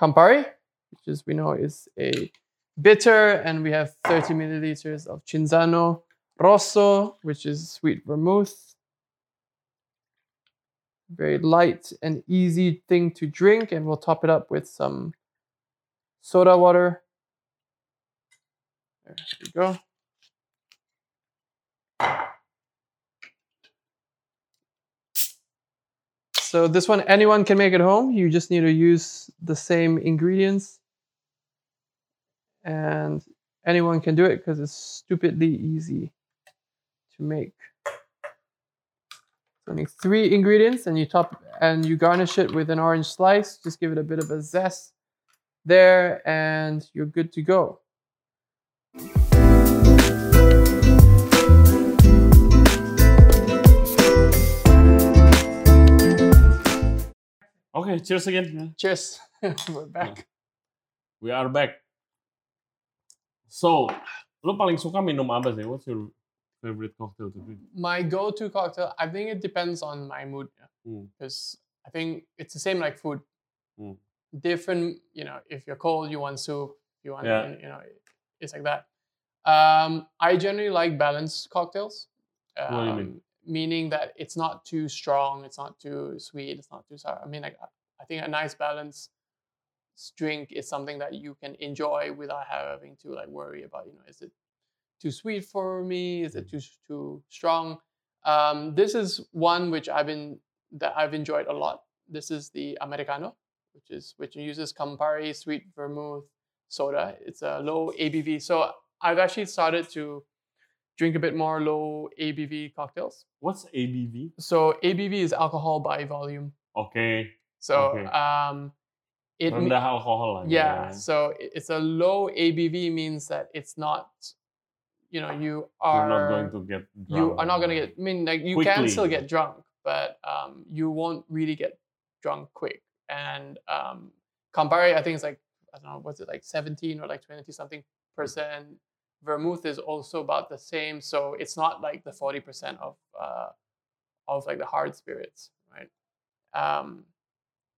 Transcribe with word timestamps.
Campari 0.00 0.44
which 0.90 1.08
is 1.08 1.26
we 1.26 1.34
know 1.34 1.52
is 1.52 1.88
a 1.98 2.30
bitter, 2.80 3.30
and 3.30 3.62
we 3.62 3.70
have 3.70 3.94
30 4.04 4.34
milliliters 4.34 5.06
of 5.06 5.24
Cinzano 5.24 6.02
Rosso, 6.38 7.16
which 7.22 7.46
is 7.46 7.70
sweet 7.70 8.02
vermouth. 8.06 8.74
Very 11.10 11.38
light 11.38 11.92
and 12.02 12.22
easy 12.28 12.82
thing 12.88 13.10
to 13.12 13.26
drink, 13.26 13.72
and 13.72 13.86
we'll 13.86 13.96
top 13.96 14.24
it 14.24 14.30
up 14.30 14.50
with 14.50 14.68
some 14.68 15.14
soda 16.20 16.56
water. 16.56 17.02
There 19.08 19.16
we 19.40 19.50
go. 19.52 19.78
So 26.34 26.68
this 26.68 26.88
one 26.88 27.02
anyone 27.02 27.44
can 27.44 27.58
make 27.58 27.72
at 27.74 27.80
home. 27.80 28.12
You 28.12 28.28
just 28.30 28.50
need 28.50 28.60
to 28.60 28.70
use 28.70 29.30
the 29.42 29.56
same 29.56 29.98
ingredients. 29.98 30.78
And 32.64 33.22
anyone 33.66 34.00
can 34.00 34.14
do 34.14 34.24
it 34.24 34.38
because 34.38 34.60
it's 34.60 34.72
stupidly 34.72 35.54
easy 35.54 36.12
to 37.16 37.22
make. 37.22 37.54
So 39.66 39.74
make 39.74 39.90
three 40.02 40.34
ingredients 40.34 40.86
and 40.86 40.98
you 40.98 41.06
top 41.06 41.42
and 41.60 41.84
you 41.84 41.96
garnish 41.96 42.38
it 42.38 42.54
with 42.54 42.70
an 42.70 42.78
orange 42.78 43.06
slice. 43.06 43.58
Just 43.58 43.80
give 43.80 43.92
it 43.92 43.98
a 43.98 44.02
bit 44.02 44.18
of 44.18 44.30
a 44.30 44.42
zest 44.42 44.92
there 45.64 46.26
and 46.28 46.86
you're 46.92 47.06
good 47.06 47.32
to 47.34 47.42
go. 47.42 47.80
Okay, 57.74 58.00
cheers 58.00 58.26
again. 58.26 58.74
Cheers. 58.76 59.20
We're 59.68 59.86
back. 59.86 60.26
We 61.20 61.30
are 61.30 61.48
back. 61.48 61.70
So, 63.48 63.88
lo 64.42 64.56
paling 64.58 64.78
suka 64.78 64.98
minum 64.98 65.30
apa 65.30 65.54
sih? 65.54 65.62
What's 65.62 65.86
your 65.86 66.10
favorite 66.58 66.96
cocktail 66.98 67.30
to 67.30 67.38
drink? 67.38 67.60
My 67.74 68.02
go-to 68.02 68.50
cocktail, 68.50 68.92
I 68.98 69.06
think 69.06 69.30
it 69.30 69.40
depends 69.40 69.82
on 69.82 70.08
my 70.08 70.24
mood. 70.24 70.48
Because 70.84 71.56
I 71.86 71.90
think 71.90 72.24
it's 72.36 72.54
the 72.54 72.60
same 72.60 72.80
like 72.80 72.98
food. 72.98 73.20
Mm. 73.78 73.96
Different, 74.34 74.98
you 75.12 75.24
know, 75.24 75.38
if 75.48 75.66
you're 75.66 75.78
cold, 75.78 76.10
you 76.10 76.20
want 76.20 76.40
soup. 76.40 76.74
You 77.04 77.12
want, 77.12 77.26
Yeah. 77.26 77.48
you 77.54 77.68
know, 77.68 77.80
it's 78.40 78.52
like 78.52 78.64
that. 78.64 78.86
Um, 79.44 80.06
I 80.20 80.36
generally 80.36 80.70
like 80.70 80.98
balanced 80.98 81.48
cocktails, 81.50 82.08
um, 82.58 82.74
What 82.74 82.82
do 82.84 82.88
you 82.90 82.96
mean? 82.96 83.20
meaning 83.46 83.88
that 83.90 84.12
it's 84.16 84.36
not 84.36 84.64
too 84.64 84.88
strong, 84.88 85.44
it's 85.44 85.56
not 85.58 85.78
too 85.80 86.18
sweet, 86.18 86.58
it's 86.58 86.70
not 86.70 86.86
too 86.88 86.98
sour. 86.98 87.20
I 87.24 87.28
mean, 87.28 87.42
like 87.42 87.56
I 88.00 88.04
think 88.04 88.24
a 88.24 88.28
nice 88.28 88.54
balanced 88.54 89.10
drink 90.16 90.52
is 90.52 90.68
something 90.68 90.98
that 90.98 91.14
you 91.14 91.34
can 91.42 91.56
enjoy 91.60 92.12
without 92.12 92.46
having 92.48 92.96
to 93.02 93.08
like 93.12 93.28
worry 93.28 93.64
about, 93.64 93.86
you 93.86 93.92
know, 93.94 94.00
is 94.06 94.20
it 94.20 94.30
too 95.00 95.10
sweet 95.10 95.44
for 95.44 95.82
me? 95.82 96.22
Is 96.22 96.34
it 96.34 96.48
too 96.50 96.60
too 96.86 97.22
strong? 97.28 97.78
Um, 98.24 98.74
this 98.74 98.94
is 98.94 99.20
one 99.32 99.70
which 99.70 99.88
I've 99.88 100.06
been 100.06 100.38
that 100.72 100.92
I've 100.96 101.14
enjoyed 101.14 101.46
a 101.46 101.52
lot. 101.52 101.82
This 102.08 102.30
is 102.30 102.50
the 102.50 102.76
Americano, 102.80 103.34
which 103.72 103.90
is 103.90 104.14
which 104.18 104.36
uses 104.36 104.72
Campari 104.72 105.34
sweet 105.34 105.64
vermouth 105.74 106.24
soda. 106.68 107.16
It's 107.24 107.42
a 107.42 107.58
low 107.60 107.92
ABV. 107.98 108.40
So 108.42 108.70
I've 109.02 109.18
actually 109.18 109.46
started 109.46 109.88
to 109.90 110.24
drink 110.96 111.16
a 111.16 111.18
bit 111.18 111.34
more 111.36 111.60
low 111.60 112.08
ABV 112.20 112.74
cocktails. 112.74 113.24
What's 113.40 113.64
ABV? 113.74 114.32
So 114.38 114.76
ABV 114.82 115.12
is 115.14 115.32
alcohol 115.32 115.80
by 115.80 116.04
volume. 116.04 116.52
Okay, 116.76 117.30
So 117.58 117.90
Okay. 117.90 118.04
um, 118.06 118.72
it 119.38 119.54
rendah 119.54 119.80
alkohol 119.80 120.44
yeah. 120.48 120.90
So 120.90 121.34
it's 121.38 121.70
a 121.70 121.78
low 121.78 122.28
ABV 122.28 122.92
means 122.92 123.28
that 123.28 123.48
it's 123.54 123.78
not, 123.78 124.10
you 125.10 125.20
know, 125.20 125.30
you 125.30 125.68
are 125.80 126.08
You're 126.08 126.18
not 126.18 126.28
going 126.28 126.50
to 126.50 126.60
get 126.66 126.82
drunk. 127.06 127.08
you 127.08 127.36
are 127.38 127.46
not 127.46 127.58
gonna 127.60 127.74
get. 127.74 127.94
I 127.98 128.02
mean, 128.02 128.24
like 128.24 128.42
you 128.42 128.58
can 128.62 128.88
still 128.88 129.06
get 129.06 129.28
drunk, 129.28 129.62
but 129.84 130.18
um, 130.26 130.64
you 130.70 130.90
won't 130.90 131.24
really 131.28 131.54
get 131.54 131.78
drunk 132.22 132.50
quick. 132.54 132.82
And 133.08 133.58
um, 133.68 134.10
Campari, 134.52 134.94
I 134.94 135.02
think 135.02 135.14
it's 135.14 135.22
like 135.24 135.40
I 135.74 135.78
don't 135.78 135.92
know, 135.92 135.98
was 135.98 136.20
it 136.20 136.28
like 136.28 136.44
seventeen 136.44 137.00
or 137.00 137.06
like 137.06 137.24
twenty 137.24 137.52
something 137.52 137.82
percent. 138.16 138.66
Vermouth 139.24 139.66
is 139.66 139.78
also 139.78 140.20
about 140.20 140.48
the 140.48 140.58
same, 140.58 141.00
so 141.00 141.34
it's 141.38 141.56
not 141.56 141.80
like 141.80 142.04
the 142.04 142.12
forty 142.12 142.40
percent 142.40 142.78
of 142.80 142.96
uh, 143.20 143.48
of 144.28 144.46
like 144.46 144.58
the 144.58 144.66
hard 144.66 144.94
spirits, 144.94 145.50
right? 145.72 145.90
Um, 146.54 147.04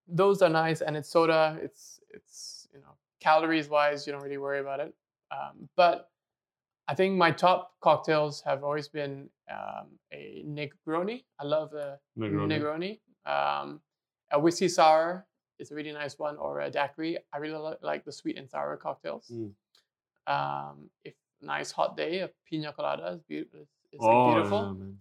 those 0.06 0.42
are 0.42 0.50
nice, 0.50 0.80
and 0.82 0.96
it's 0.96 1.08
soda. 1.08 1.58
It's 1.62 2.00
it's 2.10 2.68
you 2.74 2.80
know 2.80 2.94
calories 3.20 3.68
wise, 3.68 4.06
you 4.06 4.12
don't 4.12 4.22
really 4.22 4.38
worry 4.38 4.60
about 4.60 4.80
it. 4.80 4.94
Um, 5.30 5.68
but 5.76 6.10
I 6.88 6.94
think 6.94 7.16
my 7.16 7.30
top 7.30 7.74
cocktails 7.80 8.42
have 8.42 8.64
always 8.64 8.88
been 8.88 9.28
um, 9.50 9.86
a 10.12 10.44
Negroni. 10.46 11.24
I 11.38 11.44
love 11.44 11.72
a 11.72 11.98
Negroni. 12.18 12.98
Negroni. 13.26 13.62
Um, 13.62 13.80
a 14.32 14.40
whiskey 14.40 14.68
sour 14.68 15.26
is 15.60 15.70
a 15.70 15.74
really 15.74 15.92
nice 15.92 16.18
one, 16.18 16.36
or 16.36 16.60
a 16.60 16.70
daiquiri. 16.70 17.18
I 17.32 17.38
really 17.38 17.58
li- 17.58 17.76
like 17.82 18.04
the 18.04 18.12
sweet 18.12 18.36
and 18.38 18.48
sour 18.48 18.76
cocktails. 18.76 19.30
Mm. 19.32 19.52
Um, 20.26 20.90
if 21.04 21.14
nice 21.42 21.70
hot 21.70 21.96
day, 21.96 22.20
a 22.20 22.30
pina 22.48 22.72
colada 22.72 23.06
is 23.12 23.22
beautiful. 23.22 23.60
It's, 23.60 23.70
it's 23.92 24.02
like 24.02 24.10
Oh, 24.14 24.32
beautiful. 24.34 24.58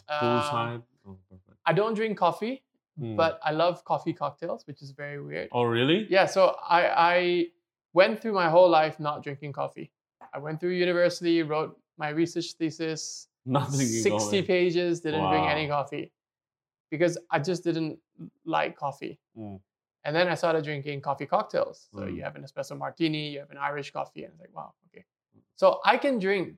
yeah, 0.10 0.22
man. 0.22 0.76
Um. 0.76 0.84
Oh. 1.08 1.17
I 1.65 1.74
don't 1.74 1.93
drink 1.93 2.17
coffee, 2.17 2.63
Hmm. 2.98 3.15
but 3.15 3.39
I 3.43 3.52
love 3.52 3.84
coffee 3.86 4.13
cocktails, 4.13 4.65
which 4.67 4.82
is 4.82 4.91
very 4.91 5.22
weird. 5.22 5.50
oh, 5.52 5.63
really? 5.63 6.08
Yeah, 6.10 6.26
so 6.26 6.56
I 6.67 6.82
I 7.13 7.45
went 7.93 8.22
through 8.22 8.34
my 8.34 8.50
whole 8.50 8.69
life 8.69 9.00
not 9.00 9.24
drinking 9.24 9.54
coffee. 9.54 9.91
I 10.34 10.39
went 10.39 10.60
through 10.60 10.72
university, 10.72 11.41
wrote 11.43 11.80
my 11.98 12.10
research 12.10 12.54
thesis, 12.54 13.28
Not 13.45 13.67
drinking 13.69 13.88
60 14.04 14.10
coffee. 14.12 14.41
pages, 14.43 15.02
didn't 15.02 15.28
drink 15.30 15.48
any 15.48 15.67
coffee 15.67 16.12
because 16.91 17.17
I 17.32 17.39
just 17.39 17.63
didn't 17.63 18.00
like 18.45 18.76
coffee. 18.78 19.17
Mm. 19.38 19.60
And 20.06 20.16
then 20.16 20.28
I 20.30 20.36
started 20.36 20.64
drinking 20.64 21.02
coffee 21.02 21.26
cocktails. 21.26 21.90
So 21.94 22.02
Mm. 22.02 22.16
you 22.16 22.24
have 22.24 22.36
an 22.36 22.44
espresso 22.44 22.78
martini, 22.78 23.30
you 23.30 23.40
have 23.40 23.52
an 23.52 23.58
Irish 23.58 23.92
coffee, 23.92 24.24
and 24.24 24.32
it's 24.34 24.40
like, 24.40 24.56
wow, 24.56 24.74
okay. 24.88 25.06
So 25.56 25.82
I 25.84 25.98
can 25.98 26.20
drink 26.20 26.58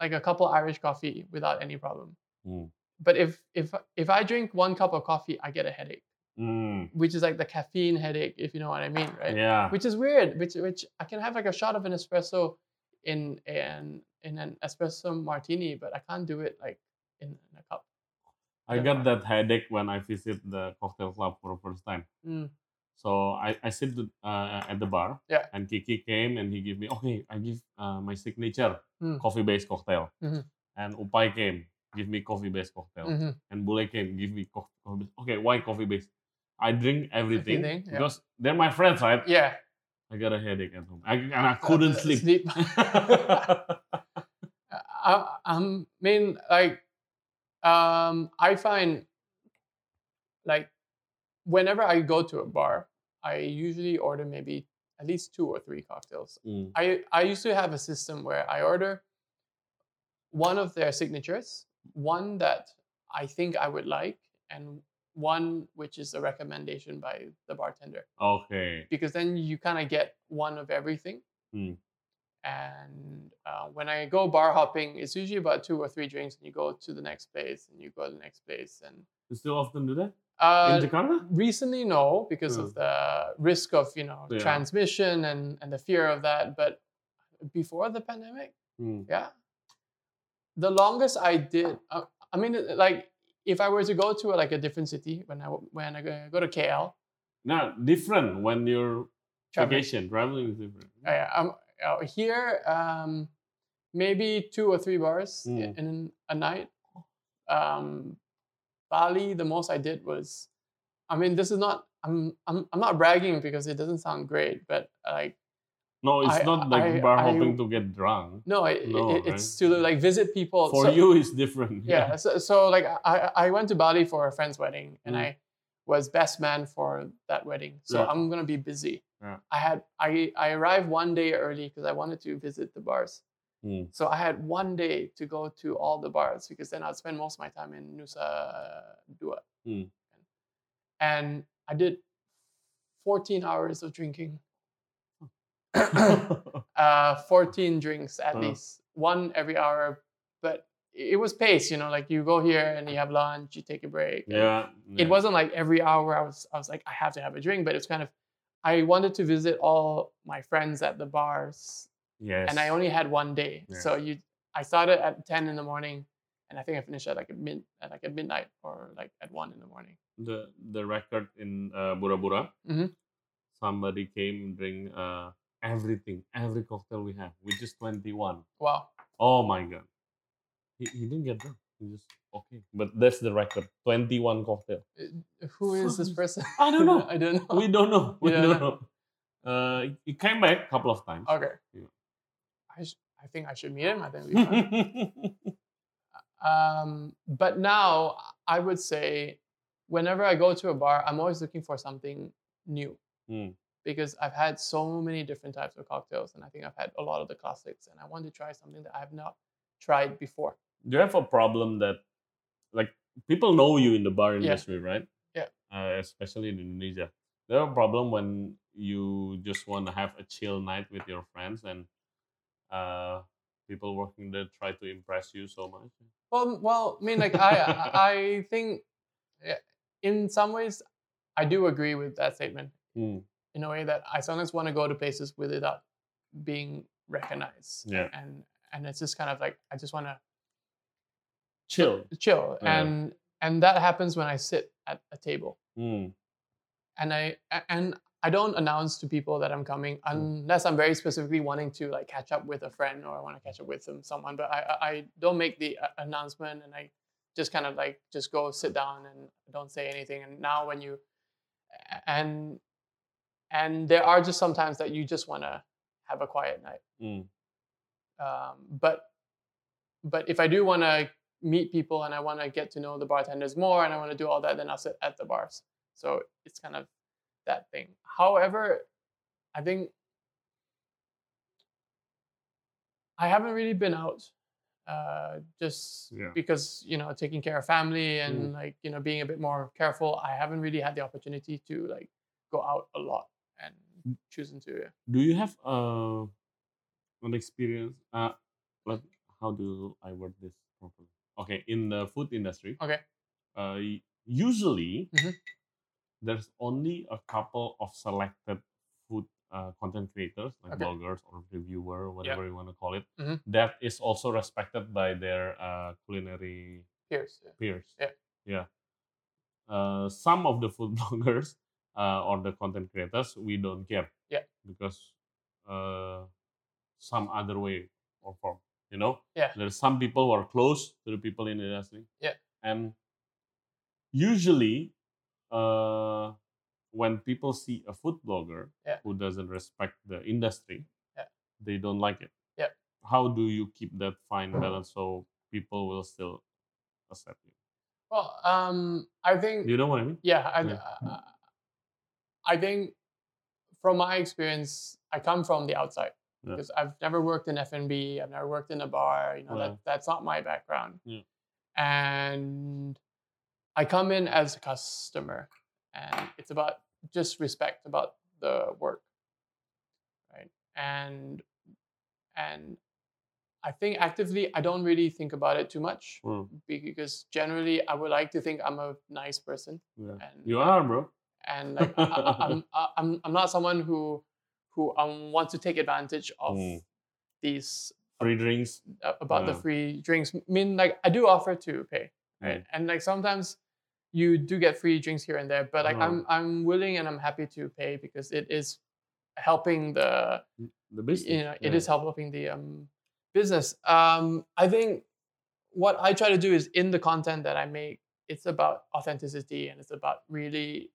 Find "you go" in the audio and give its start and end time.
76.46-76.72, 77.80-78.06, 152.10-152.40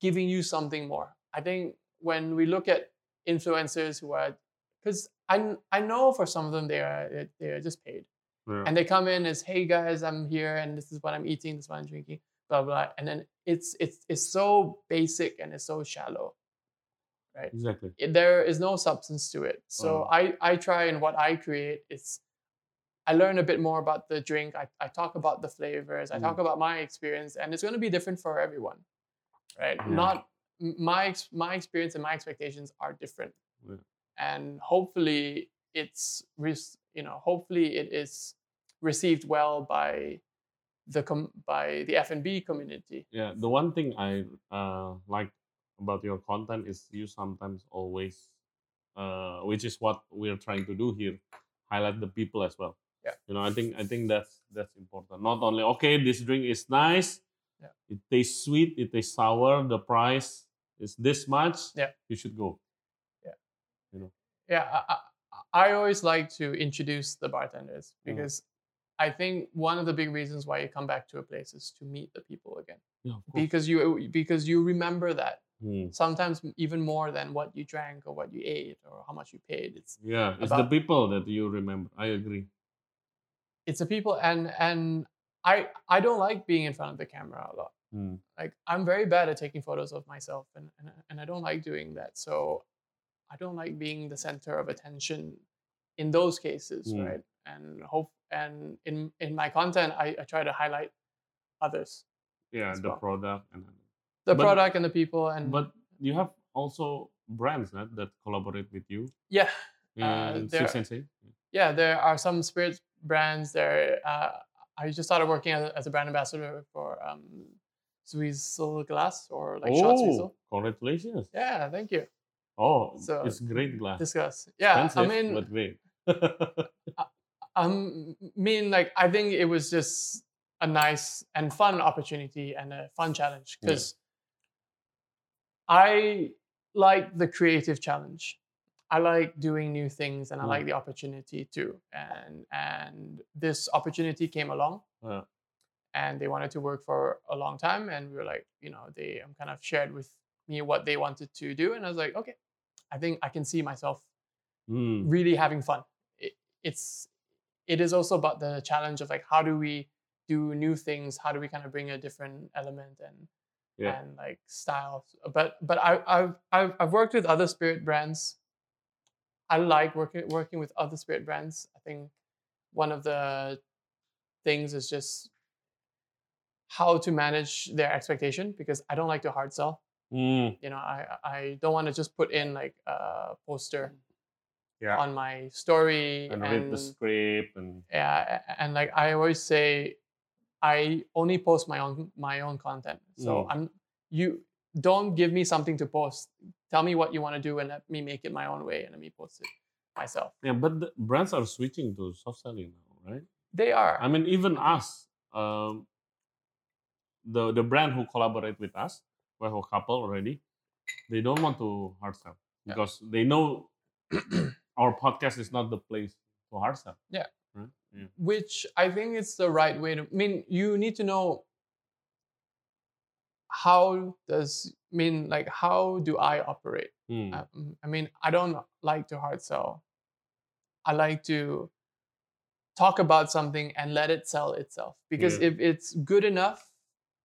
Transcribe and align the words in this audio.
giving 0.00 0.28
you 0.28 0.42
something 0.42 0.88
more. 0.88 1.14
I 1.34 1.40
think 1.40 1.76
when 2.00 2.34
we 2.34 2.46
look 2.46 2.68
at 2.68 2.90
influencers 3.28 4.00
who 4.00 4.12
are, 4.12 4.36
because 4.82 5.08
I 5.28 5.54
I 5.70 5.80
know 5.80 6.12
for 6.12 6.26
some 6.26 6.46
of 6.46 6.52
them 6.52 6.66
they 6.68 6.80
are 6.80 7.28
they 7.38 7.50
are 7.50 7.60
just 7.60 7.84
paid 7.84 8.04
Yeah. 8.48 8.64
and 8.66 8.76
they 8.76 8.84
come 8.84 9.06
in 9.08 9.26
as 9.26 9.42
hey 9.42 9.64
guys 9.66 10.02
I'm 10.02 10.28
here 10.28 10.56
and 10.56 10.76
this 10.76 10.90
is 10.92 10.98
what 11.02 11.14
I'm 11.14 11.26
eating 11.26 11.56
this 11.56 11.64
is 11.66 11.68
what 11.70 11.78
I'm 11.78 11.86
drinking 11.86 12.20
blah 12.48 12.62
blah 12.62 12.88
and 12.98 13.06
then 13.06 13.26
it's 13.46 13.76
it's 13.78 13.98
it's 14.08 14.26
so 14.32 14.80
basic 14.88 15.38
and 15.40 15.52
it's 15.54 15.66
so 15.66 15.84
shallow, 15.84 16.34
right? 17.36 17.52
exactly 17.52 17.90
it- 17.98 18.12
there 18.12 18.42
is 18.42 18.58
no 18.58 18.76
substance 18.76 19.30
to 19.32 19.44
it. 19.44 19.62
So 19.68 19.88
Wow. 20.00 20.08
I, 20.18 20.20
I 20.40 20.56
try 20.56 20.84
and 20.90 21.00
what 21.00 21.16
I 21.18 21.36
create 21.36 21.82
is 21.90 22.20
I 23.06 23.12
learn 23.14 23.38
a 23.38 23.42
bit 23.42 23.60
more 23.60 23.78
about 23.80 24.08
the 24.08 24.20
drink. 24.20 24.54
I, 24.54 24.66
I 24.80 24.88
talk 24.88 25.14
about 25.16 25.42
the 25.42 25.48
flavors. 25.48 26.10
I 26.10 26.18
Mm. 26.18 26.22
talk 26.22 26.38
about 26.38 26.58
my 26.58 26.78
experience, 26.78 27.36
and 27.36 27.52
it's 27.52 27.62
going 27.62 27.74
to 27.74 27.80
be 27.86 27.90
different 27.90 28.18
for 28.20 28.38
everyone, 28.38 28.78
right? 29.58 29.78
Yeah. 29.78 29.94
Not 30.02 30.16
my 30.60 31.14
my 31.32 31.54
experience 31.54 31.94
and 31.94 32.02
my 32.02 32.12
expectations 32.12 32.72
are 32.80 32.92
different, 33.00 33.32
Yeah. 33.68 33.76
and 34.18 34.60
hopefully 34.60 35.50
it's 35.74 36.22
you 36.94 37.02
know 37.02 37.20
hopefully 37.24 37.76
it 37.76 37.92
is 37.92 38.34
received 38.82 39.24
well 39.28 39.62
by 39.62 40.20
the 40.86 41.02
com- 41.02 41.30
by 41.46 41.84
the 41.86 41.96
F 41.96 42.10
and 42.10 42.22
B 42.24 42.40
community. 42.40 43.06
yeah 43.12 43.32
the 43.36 43.48
one 43.48 43.70
thing 43.72 43.94
i 43.98 44.24
uh, 44.50 44.94
like 45.06 45.30
about 45.78 46.02
your 46.02 46.18
content 46.18 46.66
is 46.66 46.88
you 46.90 47.06
sometimes 47.06 47.64
always 47.70 48.28
uh, 48.96 49.40
which 49.46 49.64
is 49.64 49.76
what 49.80 50.02
we're 50.10 50.36
trying 50.36 50.66
to 50.66 50.74
do 50.74 50.92
here 50.98 51.16
highlight 51.70 52.00
the 52.00 52.08
people 52.08 52.42
as 52.42 52.58
well 52.58 52.74
Yeah. 53.04 53.14
you 53.28 53.34
know 53.34 53.42
i 53.46 53.52
think 53.54 53.76
i 53.78 53.84
think 53.86 54.08
that's 54.10 54.42
that's 54.52 54.74
important 54.76 55.22
not 55.22 55.38
only 55.42 55.62
okay 55.78 55.96
this 56.02 56.20
drink 56.20 56.44
is 56.44 56.66
nice 56.68 57.20
Yeah. 57.62 57.72
it 57.92 58.00
tastes 58.10 58.44
sweet 58.44 58.74
it 58.76 58.90
tastes 58.92 59.14
sour 59.14 59.62
the 59.68 59.78
price 59.78 60.49
is 60.80 60.96
this 60.96 61.28
much 61.28 61.58
Yeah. 61.76 61.90
you 62.08 62.16
should 62.16 62.36
go 62.36 62.58
Yeah, 63.24 63.36
You 63.92 64.00
know. 64.00 64.12
Yeah. 64.48 64.64
I, 64.88 64.96
I, 65.52 65.72
always 65.72 66.02
like 66.02 66.28
to 66.40 66.54
introduce 66.54 67.16
the 67.16 67.28
bartenders 67.28 67.92
Mm. 68.06 68.10
because 68.10 68.42
I 68.98 69.10
think 69.10 69.48
one 69.52 69.78
of 69.78 69.86
the 69.86 69.92
big 69.92 70.10
reasons 70.12 70.46
why 70.46 70.58
you 70.60 70.68
come 70.68 70.86
back 70.86 71.08
to 71.08 71.18
a 71.18 71.22
place 71.22 71.54
is 71.54 71.72
to 71.78 71.84
meet 71.84 72.12
the 72.14 72.20
people 72.22 72.58
again 72.58 72.80
yeah 73.04 73.18
because 73.34 73.68
you 73.68 74.08
because 74.10 74.48
you 74.48 74.62
remember 74.62 75.14
that 75.14 75.36
Hmm. 75.62 75.90
sometimes 75.90 76.40
even 76.56 76.80
more 76.80 77.08
than 77.12 77.34
what 77.34 77.48
you 77.54 77.64
drank 77.66 78.06
or 78.06 78.14
what 78.14 78.32
you 78.32 78.40
ate 78.42 78.78
or 78.90 79.04
how 79.06 79.12
much 79.12 79.28
you 79.34 79.40
paid. 79.46 79.76
It's 79.76 79.98
yeah 80.02 80.34
it's 80.40 80.56
the 80.62 80.64
people 80.76 81.02
that 81.12 81.28
you 81.28 81.42
remember 81.50 81.90
i 81.98 82.06
agree 82.18 82.46
it's 83.66 83.80
the 83.80 83.86
people 83.86 84.14
and 84.22 84.40
and 84.58 85.06
I 85.44 85.68
I 85.88 86.00
don't 86.00 86.18
like 86.18 86.46
being 86.46 86.64
in 86.64 86.74
front 86.74 86.92
of 86.92 86.98
the 86.98 87.06
camera 87.06 87.48
a 87.52 87.56
lot. 87.56 87.72
Hmm. 87.92 88.14
Like 88.38 88.52
I'm 88.66 88.84
very 88.84 89.04
bad 89.06 89.28
at 89.28 89.36
taking 89.36 89.62
photos 89.62 89.92
of 89.92 90.06
myself 90.06 90.46
and 90.56 90.70
and, 90.78 90.90
and 91.10 91.20
I 91.20 91.24
don't 91.24 91.42
like 91.42 91.62
doing 91.62 91.94
that. 91.94 92.16
So 92.18 92.64
I 93.32 93.36
don't 93.36 93.56
like 93.56 93.78
being 93.78 94.08
the 94.08 94.16
center 94.16 94.58
of 94.58 94.68
attention 94.68 95.36
in 95.98 96.10
those 96.10 96.38
cases, 96.38 96.92
Mm. 96.92 97.06
right? 97.08 97.20
And 97.46 97.82
hope 97.82 98.10
and 98.30 98.78
in 98.86 99.10
in 99.20 99.34
my 99.34 99.48
content 99.50 99.92
I, 99.98 100.14
I 100.20 100.24
try 100.24 100.44
to 100.44 100.52
highlight 100.52 100.90
others. 101.60 102.04
yeah 102.52 102.74
the 102.74 102.88
well. 102.88 102.98
product 102.98 103.46
and 103.54 103.62
The 104.26 104.34
But- 104.34 104.42
product 104.44 104.76
and 104.76 104.84
the 104.84 104.90
people 105.00 105.28
and 105.34 105.50
but 105.50 105.66
you 105.98 106.12
have 106.14 106.30
also 106.54 107.10
brands 107.28 107.72
right, 107.72 107.90
that 107.96 108.10
collaborate 108.24 108.68
with 108.72 108.84
you 108.88 109.08
yeah. 109.30 109.48
in 109.96 110.46
there- 110.48 110.68
Six 110.68 110.90
yeah, 111.52 111.72
there 111.72 111.98
are 112.00 112.16
some 112.18 112.42
spirits 112.42 112.80
brands 113.02 113.50
there. 113.52 113.98
Uh, 114.06 114.38
I 114.78 114.86
just 114.90 115.08
started 115.10 115.26
working 115.28 115.52
as, 115.52 115.62
a- 115.70 115.74
as 115.78 115.86
a 115.86 115.90
brand 115.90 116.06
ambassador 116.08 116.64
for 116.72 116.86
um, 117.08 117.22
Zwiesel 118.12 118.86
Glass 118.86 119.28
or 119.30 119.58
like 119.60 119.74
Schott 119.74 119.96
Zwiesel. 119.98 120.30
oh, 120.30 120.34
congratulations! 120.52 121.28
Yeah, 121.34 121.68
thank 121.70 121.90
you. 121.90 122.06
Oh, 122.58 122.98
So, 123.00 123.22
it's 123.24 123.40
great 123.40 123.78
glass. 123.78 123.98
Discuss. 123.98 124.48
Yeah, 124.58 124.84
Expensive, 124.84 125.10
I 125.10 125.22
mean, 125.22 125.34
but 125.34 125.48
great. 125.50 125.78
um, 127.56 128.16
mean 128.36 128.70
like 128.70 128.92
I 128.96 129.10
think 129.10 129.32
it 129.32 129.44
was 129.46 129.70
just 129.70 130.24
a 130.60 130.66
nice 130.66 131.24
and 131.34 131.52
fun 131.52 131.80
opportunity 131.80 132.54
and 132.54 132.72
a 132.72 132.90
fun 132.96 133.14
challenge 133.14 133.58
Yeah. 133.62 133.68
because 133.68 133.94
I 135.68 136.30
like 136.74 137.16
the 137.16 137.28
creative 137.28 137.80
challenge. 137.80 138.38
I 138.90 138.98
like 138.98 139.38
doing 139.38 139.72
new 139.72 139.88
things 139.88 140.32
and 140.32 140.40
I 140.40 140.44
Mm. 140.44 140.48
like 140.48 140.64
the 140.66 140.72
opportunity 140.72 141.44
too. 141.46 141.80
And 141.92 142.44
and 142.52 143.20
this 143.34 143.68
opportunity 143.72 144.28
came 144.28 144.50
along. 144.50 144.82
Yeah. 145.02 145.22
And 145.94 146.20
they 146.20 146.28
wanted 146.28 146.50
to 146.52 146.60
work 146.60 146.84
for 146.84 147.20
a 147.28 147.36
long 147.36 147.58
time, 147.58 147.88
and 147.88 148.10
we 148.10 148.16
were 148.16 148.24
like, 148.24 148.46
you 148.60 148.70
know, 148.70 148.86
they 148.94 149.20
um, 149.24 149.34
kind 149.36 149.50
of 149.50 149.58
shared 149.60 149.92
with 149.92 150.12
me 150.48 150.62
what 150.62 150.84
they 150.84 150.96
wanted 150.96 151.32
to 151.34 151.54
do, 151.54 151.74
and 151.74 151.84
I 151.84 151.88
was 151.88 151.96
like, 151.96 152.14
okay, 152.14 152.34
I 152.92 152.98
think 152.98 153.18
I 153.22 153.28
can 153.28 153.44
see 153.44 153.62
myself 153.62 154.04
Hmm. 154.68 155.10
really 155.10 155.34
having 155.34 155.62
fun. 155.62 155.84
It, 156.18 156.32
it's 156.62 157.08
it 157.66 157.80
is 157.80 157.92
also 157.92 158.16
about 158.16 158.40
the 158.40 158.60
challenge 158.62 159.00
of 159.00 159.10
like 159.10 159.24
how 159.30 159.42
do 159.42 159.56
we 159.58 159.88
do 160.28 160.54
new 160.54 160.76
things? 160.76 161.18
How 161.22 161.32
do 161.32 161.40
we 161.40 161.48
kind 161.48 161.64
of 161.64 161.72
bring 161.72 161.90
a 161.90 161.98
different 161.98 162.50
element 162.54 163.00
and 163.04 163.28
Yeah. 163.78 163.96
and 163.98 164.16
like 164.16 164.40
style? 164.46 165.06
But 165.32 165.56
but 165.66 165.78
I 165.78 166.02
I've 166.06 166.34
I've, 166.52 166.74
I've 166.80 166.92
worked 166.92 167.14
with 167.14 167.26
other 167.26 167.46
spirit 167.46 167.84
brands. 167.84 168.38
I 169.48 169.56
like 169.58 169.94
working 169.94 170.28
working 170.28 170.58
with 170.58 170.72
other 170.76 170.96
spirit 170.96 171.24
brands. 171.24 171.68
I 171.76 171.80
think 171.80 172.10
one 172.72 172.92
of 172.92 173.02
the 173.04 173.60
things 174.44 174.74
is 174.74 174.90
just 174.90 175.30
how 176.70 176.98
to 177.04 177.10
manage 177.10 177.52
their 177.74 177.90
expectation 177.92 178.54
because 178.56 178.78
I 178.88 178.94
don't 178.94 179.08
like 179.10 179.22
to 179.26 179.32
hard 179.34 179.50
sell. 179.52 179.82
Hmm, 180.14 180.54
You 180.64 180.70
know, 180.72 180.82
I 180.96 180.98
I 181.36 181.58
don't 181.62 181.74
want 181.78 181.86
to 181.90 181.94
just 182.00 182.16
put 182.16 182.30
in 182.40 182.54
like 182.54 182.74
a 182.86 183.34
poster 183.46 183.84
yeah. 184.80 184.98
on 185.02 185.14
my 185.14 185.34
story 185.50 186.26
and 186.32 186.42
and, 186.42 186.52
read 186.52 186.64
the 186.70 186.78
script 186.78 187.52
and 187.60 187.82
yeah, 187.90 188.40
and 188.58 188.74
like 188.74 188.90
I 188.94 189.12
always 189.18 189.40
say, 189.42 189.96
I 190.62 191.04
only 191.14 191.38
post 191.38 191.68
my 191.68 191.78
own 191.84 192.10
my 192.16 192.36
own 192.46 192.56
content. 192.58 192.98
So 193.24 193.30
Mm. 193.30 193.46
I'm 193.50 193.62
you 194.10 194.28
don't 194.88 195.14
give 195.20 195.30
me 195.38 195.42
something 195.44 195.76
to 195.82 195.86
post. 195.86 196.30
Tell 196.72 196.82
me 196.88 196.94
what 197.00 197.10
you 197.14 197.20
want 197.22 197.34
to 197.38 197.42
do 197.42 197.58
and 197.60 197.68
let 197.74 197.82
me 197.90 198.00
make 198.10 198.22
it 198.26 198.32
my 198.40 198.46
own 198.46 198.62
way 198.64 198.78
and 198.84 198.90
let 198.94 199.00
me 199.06 199.10
post 199.10 199.40
it 199.42 199.48
myself. 199.98 200.30
yeah. 200.46 200.54
But 200.64 200.72
the 200.80 200.88
brands 200.96 201.32
are 201.34 201.46
switching 201.46 201.94
to 201.98 202.14
soft 202.14 202.38
selling 202.46 202.70
now, 202.86 202.96
right? 203.12 203.26
They 203.54 203.70
are. 203.74 203.94
I 204.00 204.06
mean, 204.12 204.24
even 204.26 204.54
us, 204.58 205.06
um, 205.34 205.86
the 207.32 207.52
the 207.52 207.62
brand 207.62 207.92
who 207.94 208.04
collaborate 208.06 208.58
with 208.60 208.74
us, 208.76 209.02
we're 209.38 209.54
a 209.56 209.62
couple 209.72 209.94
already. 209.96 210.40
They 211.08 211.20
don't 211.20 211.40
want 211.40 211.58
to 211.58 211.94
hard 212.00 212.16
sell 212.16 212.36
Yeah. 212.66 212.74
because 212.74 212.98
they 213.02 213.24
know 213.24 213.70
our 214.76 214.92
podcast 214.98 215.38
is 215.38 215.52
not 215.52 215.70
the 215.70 215.78
place 215.78 216.16
to 216.50 216.58
hard 216.58 216.76
sell. 216.78 216.96
Yeah. 217.10 217.26
Right? 217.54 217.68
Yeah. 217.92 218.06
which 218.16 218.66
I 218.76 218.90
think 218.90 219.16
is 219.16 219.36
the 219.36 219.50
right 219.50 219.78
way 219.80 219.94
to. 219.96 220.02
I 220.02 220.14
mean, 220.14 220.44
you 220.48 220.78
need 220.78 220.94
to 220.96 221.04
know 221.04 221.44
how 223.48 224.14
does 224.28 224.72
I 224.92 224.96
mean 224.96 225.28
like 225.28 225.48
how 225.48 225.98
do 226.02 226.16
I 226.18 226.40
operate? 226.40 226.90
Hmm. 227.08 227.34
Um, 227.34 227.76
I 227.84 227.86
mean, 227.88 228.08
I 228.22 228.30
don't 228.30 228.56
like 228.82 229.08
to 229.08 229.18
hard 229.18 229.42
sell. 229.42 229.82
I 230.84 230.92
like 230.92 231.22
to 231.24 231.70
talk 232.78 232.98
about 232.98 233.30
something 233.30 233.72
and 233.76 233.92
let 233.92 234.10
it 234.10 234.26
sell 234.28 234.52
itself 234.54 234.96
because 235.10 235.38
Yeah. 235.38 235.48
if 235.48 235.60
it's 235.60 235.92
good 235.94 236.24
enough, 236.24 236.69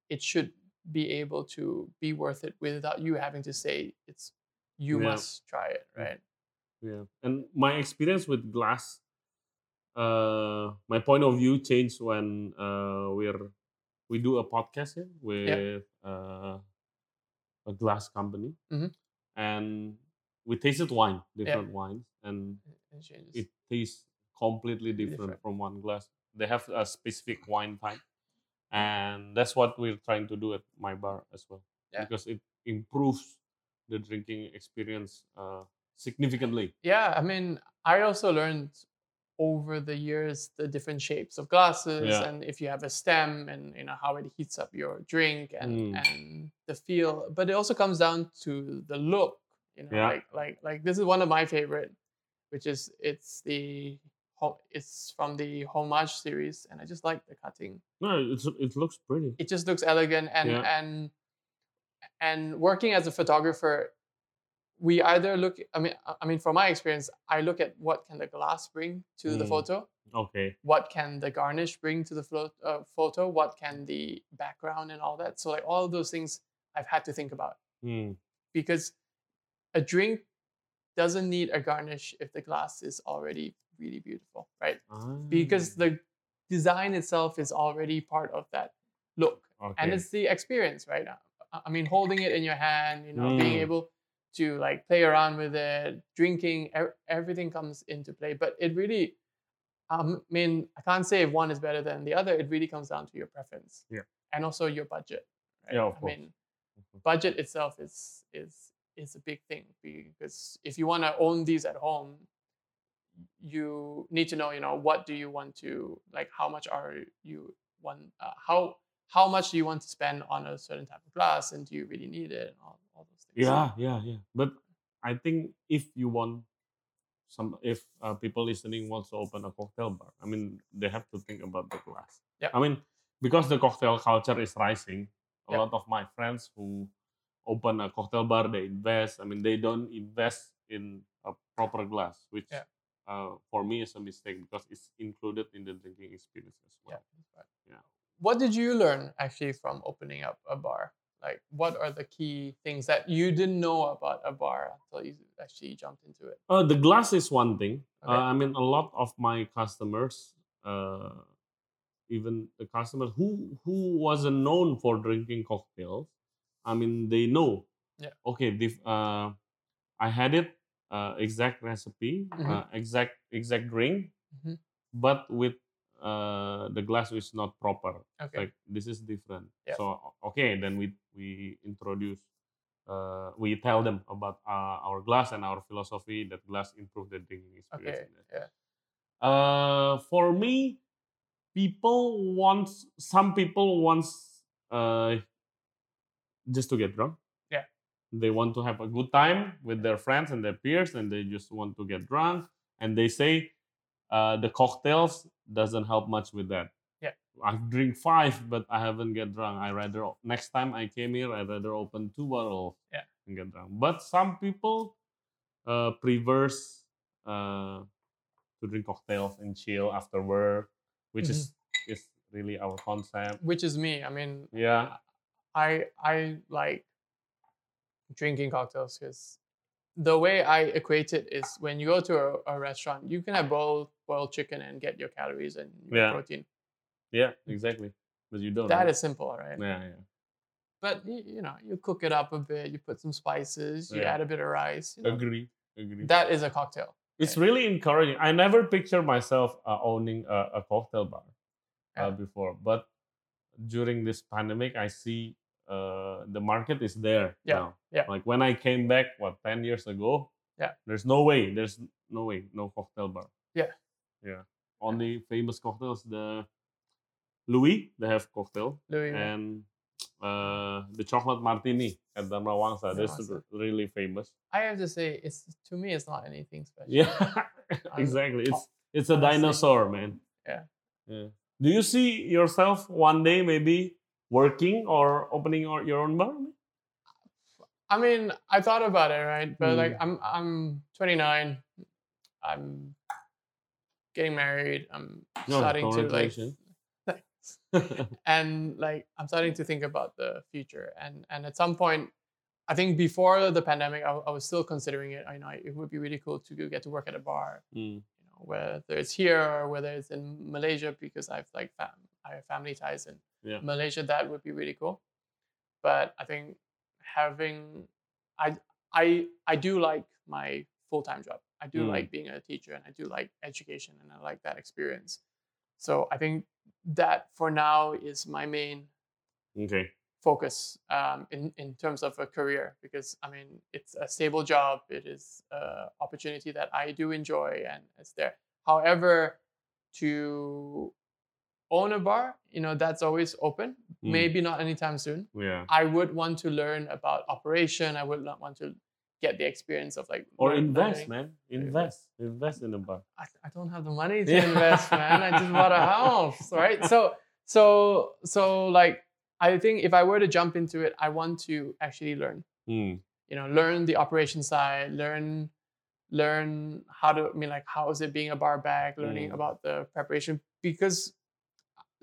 it 0.10 0.22
should 0.22 0.54
be 0.92 1.10
able 1.12 1.44
to 1.44 1.90
be 2.00 2.14
worth 2.14 2.44
it 2.44 2.56
without 2.62 3.00
you 3.00 3.16
having 3.16 3.44
to 3.44 3.54
say 3.54 3.94
it's 4.08 4.34
you 4.78 5.00
Yeah. 5.00 5.06
must 5.16 5.48
try 5.48 5.68
it, 5.70 5.88
right? 5.98 6.22
Yeah, 6.82 7.06
and 7.24 7.46
my 7.56 7.74
experience 7.78 8.28
with 8.28 8.52
glass, 8.52 9.02
uh, 9.96 10.74
my 10.88 11.00
point 11.00 11.24
of 11.24 11.38
view 11.38 11.60
changed 11.60 12.02
when 12.02 12.54
uh, 12.60 13.10
we're 13.12 13.52
we 14.10 14.20
do 14.20 14.38
a 14.38 14.46
podcast 14.46 14.96
here 14.96 15.10
with 15.22 15.84
uh, 16.04 16.60
a 17.66 17.74
glass 17.74 18.08
company, 18.10 18.54
Mhm. 18.72 18.94
and 19.36 19.98
we 20.46 20.58
tasted 20.58 20.92
wine, 20.92 21.22
different 21.36 21.70
wines, 21.72 22.06
and 22.24 22.60
It 23.34 23.46
it 23.46 23.50
tastes 23.70 24.06
completely 24.38 24.94
different, 24.94 25.32
Different. 25.32 25.42
from 25.42 25.58
one 25.58 25.82
glass. 25.82 26.10
They 26.36 26.48
have 26.48 26.68
a 26.70 26.86
specific 26.86 27.48
wine 27.48 27.78
type, 27.78 28.02
and 28.76 29.32
that's 29.38 29.56
what 29.56 29.80
we're 29.80 29.96
trying 30.04 30.28
to 30.28 30.36
do 30.36 30.54
at 30.54 30.62
my 30.78 30.94
bar 30.94 31.24
as 31.34 31.46
well, 31.50 31.64
Yeah. 31.96 32.04
because 32.04 32.28
it 32.28 32.42
improves 32.68 33.38
the 33.88 34.00
drinking 34.00 34.52
experience 34.54 35.24
uh, 35.40 35.64
significantly. 35.96 36.76
yeah 36.84 37.14
i 37.16 37.22
mean 37.22 37.60
i 37.86 38.02
also 38.02 38.28
learned 38.34 38.70
over 39.40 39.80
the 39.80 39.96
years 39.96 40.50
the 40.58 40.68
different 40.68 41.02
shapes 41.02 41.38
of 41.38 41.48
glasses 41.48 42.08
Yeah. 42.10 42.28
and 42.28 42.44
if 42.44 42.60
you 42.62 42.68
have 42.68 42.84
a 42.84 42.90
stem 42.90 43.48
and 43.48 43.76
you 43.80 43.84
know 43.88 43.96
how 44.02 44.16
it 44.20 44.26
heats 44.36 44.60
up 44.60 44.72
your 44.76 45.00
drink 45.08 45.54
and 45.60 45.72
Mm. 45.72 45.94
and 46.02 46.52
the 46.68 46.76
feel 46.76 47.32
but 47.38 47.50
it 47.50 47.54
also 47.54 47.74
comes 47.74 47.98
down 48.00 48.32
to 48.44 48.84
the 48.92 48.98
look 48.98 49.40
you 49.78 49.84
know 49.84 49.92
Yeah. 49.96 50.08
like 50.12 50.26
like 50.34 50.58
like 50.68 50.80
this 50.84 50.98
is 51.00 51.06
one 51.06 51.22
of 51.24 51.30
my 51.30 51.46
favorite 51.46 51.92
which 52.52 52.66
is 52.68 52.92
it's 53.00 53.42
the 53.48 54.00
it's 54.72 55.14
from 55.16 55.38
the 55.38 55.66
homage 55.74 56.12
series 56.14 56.68
and 56.70 56.82
i 56.82 56.86
just 56.86 57.04
like 57.04 57.26
the 57.28 57.36
cutting 57.36 57.82
No, 58.02 58.18
it's, 58.32 58.46
it 58.60 58.76
looks 58.76 59.00
pretty. 59.08 59.34
it 59.40 59.48
just 59.48 59.66
looks 59.68 59.84
elegant 59.84 60.30
and 60.34 60.50
Yeah. 60.52 60.62
and 60.80 61.10
and 62.22 62.60
working 62.60 62.94
as 62.94 63.08
a 63.08 63.12
photographer 63.12 63.92
we 64.80 65.02
either 65.02 65.38
look 65.38 65.58
i 65.74 65.80
mean 65.80 65.94
i 66.22 66.26
mean 66.26 66.40
from 66.40 66.56
my 66.56 66.68
experience 66.68 67.10
i 67.30 67.42
look 67.42 67.60
at 67.60 67.74
what 67.80 68.06
can 68.06 68.18
the 68.18 68.28
glass 68.28 68.68
bring 68.68 69.04
to 69.18 69.36
the 69.38 69.46
Mm. 69.46 69.50
photo 69.50 69.88
Okay. 70.14 70.56
what 70.62 70.90
can 70.90 71.20
the 71.20 71.32
garnish 71.32 71.78
bring 71.78 72.04
to 72.06 72.14
the 72.14 72.24
flo- 72.24 72.52
uh, 72.64 72.84
photo 72.96 73.28
what 73.28 73.58
can 73.58 73.86
the 73.86 74.22
background 74.34 74.92
and 74.92 75.02
all 75.02 75.18
that 75.18 75.40
so 75.40 75.50
like 75.50 75.64
all 75.66 75.86
of 75.86 75.92
those 75.92 76.12
things 76.12 76.42
i've 76.76 76.88
had 76.88 77.04
to 77.06 77.14
think 77.14 77.32
about 77.32 77.58
Hmm. 77.82 78.12
because 78.54 78.94
a 79.74 79.82
drink 79.82 80.22
doesn't 80.98 81.30
need 81.30 81.50
a 81.54 81.60
garnish 81.60 82.16
if 82.20 82.32
the 82.34 82.42
glass 82.42 82.82
is 82.84 83.02
already 83.06 83.56
really 83.80 84.00
beautiful 84.00 84.48
right 84.62 84.80
because 85.30 85.72
Ah, 85.72 85.76
the 85.84 86.00
design 86.50 86.94
itself 86.94 87.38
is 87.40 87.52
already 87.52 88.00
part 88.02 88.32
of 88.32 88.46
that 88.52 88.72
look 89.18 89.44
okay. 89.62 89.74
and 89.78 89.94
it's 89.94 90.10
the 90.10 90.28
experience 90.28 90.88
right 90.88 91.08
I- 91.54 91.70
mean 91.70 91.86
holding 91.86 92.22
it 92.22 92.32
in 92.34 92.44
your 92.44 92.56
hand 92.56 93.06
you 93.08 93.14
know 93.14 93.30
being 93.38 93.54
Mm. 93.60 93.62
able 93.68 93.90
to 94.36 94.58
like 94.60 94.86
play 94.88 95.04
around 95.04 95.38
with 95.38 95.56
it 95.56 96.02
drinking 96.16 96.70
ev- 96.74 96.94
everything 97.08 97.50
comes 97.52 97.84
into 97.88 98.14
play 98.14 98.34
but 98.34 98.56
it 98.60 98.76
really 98.76 99.16
um, 99.90 100.22
i 100.30 100.34
mean 100.34 100.68
i 100.78 100.82
can't 100.82 101.06
say 101.06 101.22
if 101.22 101.32
one 101.32 101.52
is 101.52 101.60
better 101.60 101.82
than 101.82 102.04
the 102.04 102.14
other 102.14 102.34
it 102.34 102.50
really 102.50 102.68
comes 102.68 102.90
down 102.90 103.06
to 103.08 103.18
your 103.18 103.28
preference 103.28 103.86
Yeah. 103.90 104.02
and 104.34 104.44
also 104.44 104.66
your 104.68 104.86
budget 104.86 105.24
right? 105.66 105.76
Yeah, 105.76 105.84
of 105.84 105.96
i 105.96 106.00
course. 106.00 106.12
mean 106.18 106.34
budget 107.04 107.38
itself 107.40 107.80
is 107.80 108.24
is 108.34 108.72
is 108.98 109.16
a 109.16 109.20
big 109.20 109.40
thing 109.50 109.64
because 109.84 110.58
if 110.64 110.78
you 110.78 110.88
want 110.88 111.04
to 111.04 111.16
own 111.18 111.44
these 111.46 111.66
at 111.66 111.76
home 111.76 112.16
you 113.48 114.08
need 114.12 114.28
to 114.28 114.36
know 114.36 114.52
you 114.52 114.60
know 114.60 114.76
what 114.76 115.06
do 115.06 115.14
you 115.14 115.30
want 115.30 115.56
to 115.56 116.00
like 116.14 116.30
how 116.38 116.50
much 116.50 116.68
are 116.68 116.96
you 117.24 117.54
want 117.82 118.00
uh, 118.20 118.32
how 118.48 118.76
how 119.08 119.28
much 119.28 119.52
do 119.52 119.58
you 119.58 119.66
want 119.66 119.82
to 119.82 119.88
spend 119.88 120.24
on 120.30 120.48
a 120.48 120.58
certain 120.58 120.86
type 120.86 121.00
of 121.06 121.14
glass 121.14 121.52
and 121.52 121.66
do 121.68 121.76
you 121.76 121.86
really 121.86 122.08
need 122.08 122.32
it 122.32 122.48
and 122.50 122.56
all, 122.64 122.80
all 122.96 123.08
those 123.12 123.26
things 123.34 123.46
Yeah, 123.48 123.72
yeah, 123.78 124.02
yeah. 124.04 124.18
But 124.34 124.54
I 125.04 125.14
think 125.16 125.52
if 125.70 125.86
you 125.96 126.10
want 126.10 126.42
some, 127.28 127.58
if 127.62 127.84
uh, 128.02 128.14
people 128.16 128.46
listening 128.46 128.90
wants 128.90 129.10
to 129.10 129.18
open 129.18 129.46
a 129.46 129.52
cocktail 129.52 129.90
bar, 129.92 130.12
I 130.22 130.26
mean, 130.26 130.62
they 130.74 130.90
have 130.90 131.08
to 131.12 131.20
think 131.20 131.44
about 131.44 131.70
the 131.70 131.78
glass. 131.86 132.22
Yeah. 132.42 132.50
I 132.54 132.60
mean, 132.60 132.78
because 133.22 133.48
the 133.50 133.58
cocktail 133.60 134.00
culture 134.00 134.40
is 134.40 134.54
rising, 134.56 135.08
a 135.48 135.52
Yeah. 135.52 135.60
lot 135.60 135.74
of 135.74 135.88
my 135.88 136.06
friends 136.16 136.50
who 136.56 136.88
open 137.48 137.82
a 137.82 137.90
cocktail 137.90 138.24
bar, 138.26 138.48
they 138.48 138.66
invest. 138.66 139.20
I 139.22 139.26
mean, 139.26 139.42
they 139.42 139.58
don't 139.58 139.92
invest 139.94 140.52
in 140.70 141.02
a 141.26 141.34
proper 141.56 141.86
glass, 141.86 142.28
which 142.32 142.48
Yeah. 142.52 142.64
uh, 143.08 143.38
for 143.52 143.64
me 143.64 143.82
is 143.82 143.94
a 143.96 144.00
mistake 144.00 144.42
because 144.42 144.66
it's 144.70 144.90
included 145.00 145.48
in 145.54 145.64
the 145.64 145.74
drinking 145.74 146.14
experience 146.14 146.58
as 146.68 146.74
well. 146.86 146.98
yeah, 146.98 147.38
right. 147.38 147.52
Yeah. 147.70 147.84
what 148.20 148.40
did 148.40 148.56
you 148.56 148.74
learn 148.74 149.14
actually 149.20 149.54
from 149.54 149.82
opening 149.86 150.24
up 150.24 150.40
a 150.50 150.56
bar 150.56 150.94
like 151.22 151.42
what 151.50 151.78
are 151.78 151.92
the 151.92 152.04
key 152.06 152.56
things 152.64 152.86
that 152.86 153.08
you 153.10 153.32
didn't 153.32 153.60
know 153.60 153.86
about 153.96 154.22
a 154.26 154.32
bar 154.32 154.74
until 154.78 155.06
you 155.06 155.16
actually 155.42 155.76
jumped 155.76 156.04
into 156.06 156.28
it 156.34 156.40
Uh, 156.50 156.64
the 156.64 156.76
glass 156.78 157.14
is 157.14 157.32
one 157.32 157.58
thing. 157.58 157.84
Okay. 158.04 158.14
Uh, 158.14 158.26
I 158.32 158.34
mean, 158.34 158.54
a 158.54 158.62
lot 158.62 158.92
of 158.94 159.10
my 159.18 159.46
customers, 159.58 160.34
uh, 160.64 161.10
even 162.10 162.48
the 162.60 162.66
customers 162.68 163.12
who 163.18 163.58
who 163.66 163.98
wasn't 163.98 164.38
known 164.48 164.78
for 164.78 164.98
drinking 165.00 165.44
cocktails, 165.46 166.08
I 166.66 166.74
mean, 166.74 167.10
they 167.10 167.28
know. 167.28 167.66
Yeah. 168.00 168.12
Okay. 168.26 168.52
This, 168.58 168.80
uh, 168.86 169.32
I 170.00 170.10
had 170.10 170.34
it 170.36 170.58
uh, 170.92 171.16
exact 171.18 171.64
recipe, 171.64 172.28
Mhm. 172.38 172.50
uh, 172.50 172.66
exact 172.74 173.18
exact 173.32 173.70
drink, 173.70 174.12
Mhm. 174.44 174.60
but 174.94 175.30
with 175.32 175.56
uh, 176.02 176.70
the 176.70 176.82
glass 176.84 177.12
is 177.12 177.34
not 177.34 177.58
proper. 177.60 178.04
okay 178.22 178.38
Like 178.50 178.54
this 178.68 178.88
is 178.88 179.02
different. 179.02 179.50
Yeah. 179.68 179.76
So 179.80 180.14
okay, 180.34 180.60
then 180.60 180.78
we 180.78 180.94
we 181.16 181.58
introduce. 181.64 182.20
Uh, 182.88 183.32
we 183.38 183.56
tell 183.58 183.82
them 183.82 184.06
about 184.08 184.42
uh, 184.46 184.78
our 184.86 185.02
glass 185.02 185.32
and 185.34 185.42
our 185.44 185.62
philosophy 185.66 186.24
that 186.30 186.46
glass 186.46 186.74
improve 186.78 187.10
the 187.10 187.20
drinking 187.20 187.58
experience. 187.58 188.06
okay 188.06 188.30
yeah 188.34 188.48
Uh, 189.22 189.98
for 190.12 190.34
me, 190.34 190.78
people 191.56 192.36
want 192.36 192.70
some 193.00 193.34
people 193.34 193.82
wants 193.82 194.44
uh, 194.72 195.18
just 196.52 196.70
to 196.70 196.78
get 196.78 196.96
drunk. 196.96 197.16
Yeah. 197.52 197.64
They 198.12 198.30
want 198.30 198.54
to 198.56 198.64
have 198.64 198.80
a 198.82 198.88
good 198.88 199.12
time 199.12 199.54
with 199.64 199.82
their 199.82 199.98
friends 199.98 200.32
and 200.32 200.44
their 200.44 200.54
peers, 200.54 200.96
and 200.96 201.12
they 201.12 201.24
just 201.24 201.52
want 201.52 201.76
to 201.78 201.86
get 201.86 202.08
drunk. 202.08 202.46
And 202.80 202.98
they 202.98 203.08
say 203.08 203.52
uh, 204.12 204.38
the 204.38 204.50
cocktails 204.50 205.28
doesn't 205.52 205.86
help 205.86 206.08
much 206.10 206.34
with 206.34 206.50
that. 206.50 206.70
Yeah. 207.02 207.12
I 207.44 207.56
drink 207.70 207.98
five, 207.98 208.50
but 208.50 208.66
I 208.70 208.80
haven't 208.80 209.14
get 209.14 209.34
drunk. 209.34 209.60
I 209.60 209.72
rather 209.72 210.10
next 210.24 210.50
time 210.50 210.74
I 210.74 210.88
came 210.88 211.14
here, 211.14 211.34
I 211.34 211.42
rather 211.44 211.74
open 211.74 212.12
two 212.16 212.26
bottles 212.28 212.76
Yeah. 212.94 213.02
and 213.28 213.36
get 213.38 213.52
drunk. 213.52 213.70
But 213.72 214.02
some 214.02 214.38
people 214.38 214.96
uh, 215.66 215.92
prefers 216.02 216.84
uh, 217.26 217.82
to 218.62 218.68
drink 218.70 218.86
cocktails 218.86 219.40
and 219.40 219.56
chill 219.58 219.92
after 219.94 220.22
work, 220.22 220.70
which 221.12 221.30
is 221.30 221.54
is 221.88 222.06
really 222.32 222.58
our 222.60 222.76
concept. 222.78 223.42
which 223.44 223.64
is 223.64 223.78
me 223.78 224.04
i 224.04 224.10
mean 224.10 224.48
Yeah, 224.52 224.98
i 225.56 225.86
i 226.04 226.38
like 226.50 226.86
drinking 228.16 228.52
cocktails 228.52 228.98
because 228.98 229.40
the 229.98 230.18
way 230.18 230.44
I 230.44 230.62
equate 230.62 231.14
it 231.14 231.28
is 231.32 231.46
when 231.60 231.80
you 231.80 231.88
go 231.88 232.02
to 232.02 232.18
a, 232.18 232.36
a 232.48 232.60
restaurant, 232.60 233.10
you 233.10 233.22
can 233.22 233.34
have 233.34 233.48
boiled 233.50 233.90
boiled 234.08 234.34
chicken 234.34 234.62
and 234.62 234.82
get 234.82 235.00
your 235.00 235.10
calories 235.10 235.56
and 235.56 235.72
your 235.90 235.98
Yeah. 236.00 236.12
protein. 236.12 236.46
Yeah, 237.12 237.32
exactly. 237.48 237.94
But 238.32 238.42
you 238.42 238.52
don't. 238.52 238.68
That 238.68 238.80
right? 238.80 238.90
is 238.90 239.00
simple, 239.00 239.30
right? 239.38 239.58
Yeah, 239.58 239.84
yeah. 239.84 240.02
But 240.82 241.08
you, 241.08 241.24
you 241.26 241.42
know, 241.42 241.56
you 241.64 241.78
cook 241.78 242.04
it 242.04 242.12
up 242.12 242.34
a 242.34 242.40
bit, 242.40 242.72
you 242.72 242.80
put 242.80 243.00
some 243.00 243.14
spices, 243.14 243.90
you 243.92 244.02
Yeah. 244.02 244.14
add 244.14 244.22
a 244.22 244.26
bit 244.26 244.40
of 244.40 244.48
rice. 244.48 244.98
You 244.98 245.04
know, 245.04 245.14
Agree. 245.16 245.50
Agree. 245.78 246.06
that 246.06 246.30
is 246.32 246.44
a 246.44 246.50
cocktail. 246.50 246.96
it's 247.18 247.38
really 247.38 247.66
encouraging. 247.66 248.18
I 248.20 248.34
never 248.34 248.66
pictured 248.66 249.04
myself 249.04 249.56
uh, 249.66 249.80
owning 249.82 250.26
a, 250.28 250.60
a 250.60 250.62
cocktail 250.64 251.06
bar 251.06 251.24
uh, 251.24 251.32
Yeah. 251.96 252.10
before, 252.12 252.54
but 252.62 252.90
during 253.68 254.04
this 254.04 254.22
pandemic, 254.22 254.76
I 254.76 254.88
see 254.88 255.38
uh, 255.68 256.24
the 256.28 256.40
market 256.42 256.82
is 256.82 256.96
there 256.96 257.36
Yeah, 257.44 257.56
now. 257.56 257.76
yeah. 257.92 258.06
Like 258.08 258.24
when 258.26 258.42
I 258.42 258.54
came 258.54 258.88
back, 258.88 259.06
what 259.20 259.38
ten 259.46 259.64
years 259.64 259.88
ago? 259.88 260.32
Yeah. 260.60 260.72
There's 260.88 261.06
no 261.06 261.24
way. 261.24 261.54
There's 261.54 261.80
no 262.10 262.26
way. 262.26 262.46
No 262.54 262.72
cocktail 262.76 263.08
bar. 263.10 263.28
Yeah. 263.54 263.72
Yeah. 264.24 264.44
Only 264.82 265.20
famous 265.30 265.60
cocktails. 265.60 266.04
The 266.04 266.46
Loewy, 267.50 267.92
they 268.00 268.08
have 268.08 268.32
cocktail, 268.32 268.80
Loewy, 268.92 269.14
and 269.14 269.64
uh, 270.22 270.84
the 270.94 271.04
chocolate 271.04 271.42
martini 271.42 272.00
at 272.16 272.28
the 272.30 272.40
Dharmawangsa. 272.40 272.96
This 272.96 273.20
is 273.20 273.32
really 273.52 273.88
famous. 273.88 274.32
I 274.52 274.62
have 274.62 274.78
to 274.80 274.88
say, 274.88 275.20
it's 275.24 275.46
to 275.70 275.76
me, 275.78 275.94
it's 275.94 276.08
not 276.08 276.26
anything 276.26 276.66
special. 276.66 276.92
Yeah, 276.94 277.34
exactly. 277.98 278.44
It's 278.44 278.68
it's 278.94 279.10
a 279.10 279.18
dinosaur, 279.18 279.90
man. 279.90 280.20
yeah. 280.48 280.62
Yeah. 281.08 281.28
Do 281.62 281.70
you 281.70 281.82
see 281.84 282.24
yourself 282.24 282.90
one 282.90 283.24
day 283.24 283.42
maybe 283.42 283.96
working 284.36 284.84
or 284.88 285.32
opening 285.32 285.62
your 285.64 285.80
your 285.88 286.00
own 286.04 286.18
bar? 286.20 286.34
I 287.90 287.98
mean, 288.02 288.32
I 288.52 288.62
thought 288.62 288.84
about 288.84 289.12
it, 289.12 289.22
right? 289.24 289.52
But 289.58 289.78
like, 289.78 289.94
Mm. 289.94 290.02
I'm 290.02 290.14
I'm 290.24 290.50
29. 290.98 291.58
I'm 292.44 292.96
getting 294.14 294.36
married. 294.36 294.88
I'm 294.92 295.26
No, 295.48 295.60
starting 295.60 295.86
to 295.94 296.02
like, 296.10 296.34
and 298.26 298.78
like, 298.78 299.08
I'm 299.18 299.28
starting 299.28 299.54
to 299.56 299.64
think 299.64 299.84
about 299.84 300.16
the 300.18 300.42
future. 300.52 300.94
And 301.00 301.26
and 301.30 301.46
at 301.46 301.56
some 301.58 301.76
point, 301.76 302.10
I 302.68 302.74
think 302.76 302.98
before 302.98 303.52
the 303.52 303.62
pandemic, 303.62 304.04
I, 304.04 304.12
I 304.12 304.32
was 304.32 304.46
still 304.46 304.64
considering 304.64 305.12
it. 305.14 305.26
I 305.30 305.38
know 305.38 305.50
it 305.54 305.74
would 305.76 305.90
be 305.90 305.98
really 306.02 306.18
cool 306.18 306.40
to 306.40 306.54
go 306.56 306.68
get 306.70 306.82
to 306.84 306.90
work 306.90 307.08
at 307.08 307.16
a 307.16 307.20
bar, 307.22 307.64
Mm, 307.76 308.02
you 308.02 308.26
know, 308.32 308.42
whether 308.42 308.82
it's 308.90 309.14
here 309.14 309.40
or 309.42 309.70
whether 309.70 309.92
it's 309.94 310.10
in 310.10 310.50
Malaysia, 310.52 310.96
because 311.00 311.30
I've 311.30 311.50
like 311.54 311.72
fam- 311.78 312.02
I 312.26 312.36
have 312.42 312.46
family 312.50 312.74
ties 312.74 313.06
in 313.06 313.16
Yeah. 313.46 313.60
Malaysia. 313.62 314.04
That 314.04 314.30
would 314.30 314.44
be 314.44 314.52
really 314.52 314.74
cool. 314.74 315.02
But 315.84 316.16
I 316.18 316.26
think 316.26 316.58
having, 317.04 317.88
I 318.40 318.58
I 318.94 319.28
I 319.48 319.56
do 319.56 319.80
like 319.80 320.06
my 320.28 320.66
full 320.90 321.04
time 321.04 321.22
job. 321.24 321.40
I 321.62 321.68
do 321.68 321.86
Mm. 321.86 321.88
like 321.88 322.12
being 322.12 322.28
a 322.30 322.42
teacher, 322.42 322.74
and 322.74 322.84
I 322.86 322.92
do 322.92 323.06
like 323.06 323.30
education, 323.44 323.94
and 324.02 324.12
I 324.12 324.20
like 324.20 324.42
that 324.44 324.58
experience. 324.58 325.22
So 325.78 326.08
I 326.12 326.18
think 326.18 326.46
that 326.98 327.30
for 327.36 327.52
now 327.52 327.94
is 327.94 328.26
my 328.28 328.46
main 328.46 328.88
Okay. 329.58 329.92
focus 330.22 330.78
um, 330.90 331.28
in 331.32 331.54
in 331.58 331.76
terms 331.76 332.02
of 332.04 332.18
a 332.20 332.26
career 332.26 332.76
because 332.82 333.16
I 333.22 333.30
mean 333.30 333.62
it's 333.74 333.96
a 333.96 334.08
stable 334.08 334.44
job. 334.44 334.82
It 334.90 335.06
is 335.06 335.44
an 335.52 335.90
opportunity 336.02 336.52
that 336.52 336.70
I 336.74 336.92
do 336.92 337.12
enjoy 337.12 337.64
and 337.70 337.84
it's 338.00 338.14
there. 338.14 338.36
However, 338.66 339.38
to 340.02 340.92
own 341.72 341.94
a 341.94 342.00
bar, 342.00 342.36
you 342.52 342.62
know, 342.62 342.76
that's 342.76 343.02
always 343.02 343.36
open. 343.42 343.76
Mm. 344.04 344.12
Maybe 344.12 344.42
not 344.42 344.62
anytime 344.62 344.98
soon. 344.98 345.28
Yeah. 345.36 345.66
I 345.70 345.84
would 345.86 346.14
want 346.14 346.38
to 346.40 346.50
learn 346.50 346.88
about 346.90 347.24
operation. 347.30 347.98
I 347.98 348.04
would 348.04 348.24
not 348.24 348.40
want 348.40 348.58
to 348.58 348.76
get 349.22 349.38
the 349.38 349.46
experience 349.46 349.98
of 349.98 350.08
like 350.10 350.28
Or 350.38 350.54
invest, 350.54 351.08
learning. 351.08 351.10
man. 351.10 351.32
Invest. 351.50 352.02
Invest 352.20 352.62
in 352.62 352.74
a 352.74 352.78
bar. 352.78 353.02
I, 353.18 353.26
I 353.44 353.50
don't 353.54 353.70
have 353.70 353.84
the 353.84 353.92
money 353.92 354.24
to 354.26 354.32
Yeah. 354.32 354.46
invest, 354.46 354.92
man. 354.92 355.24
I 355.24 355.32
just 355.40 355.52
bought 355.52 355.72
a 355.72 355.78
house, 355.96 356.52
right? 356.52 356.84
So 356.86 357.14
so 357.46 358.12
so 358.24 358.68
like 358.68 359.02
I 359.40 359.58
think 359.58 359.84
if 359.84 359.94
I 359.94 360.04
were 360.04 360.20
to 360.20 360.28
jump 360.28 360.56
into 360.56 360.82
it, 360.82 360.94
I 361.00 361.10
want 361.10 361.40
to 361.50 361.76
actually 361.82 362.16
learn. 362.16 362.44
Mm. 362.70 363.00
You 363.28 363.36
know, 363.36 363.48
learn 363.48 363.86
the 363.86 363.96
operation 363.98 364.44
side, 364.44 364.92
learn 364.94 365.50
learn 366.12 366.84
how 366.90 367.12
to 367.12 367.30
I 367.34 367.38
mean 367.38 367.50
like 367.50 367.66
how 367.66 367.90
is 367.90 368.02
it 368.02 368.14
being 368.14 368.30
a 368.32 368.36
bar 368.36 368.58
back, 368.60 368.98
learning 368.98 369.32
Mm. 369.32 369.34
about 369.34 369.62
the 369.64 369.88
preparation 369.94 370.40
because 370.62 371.14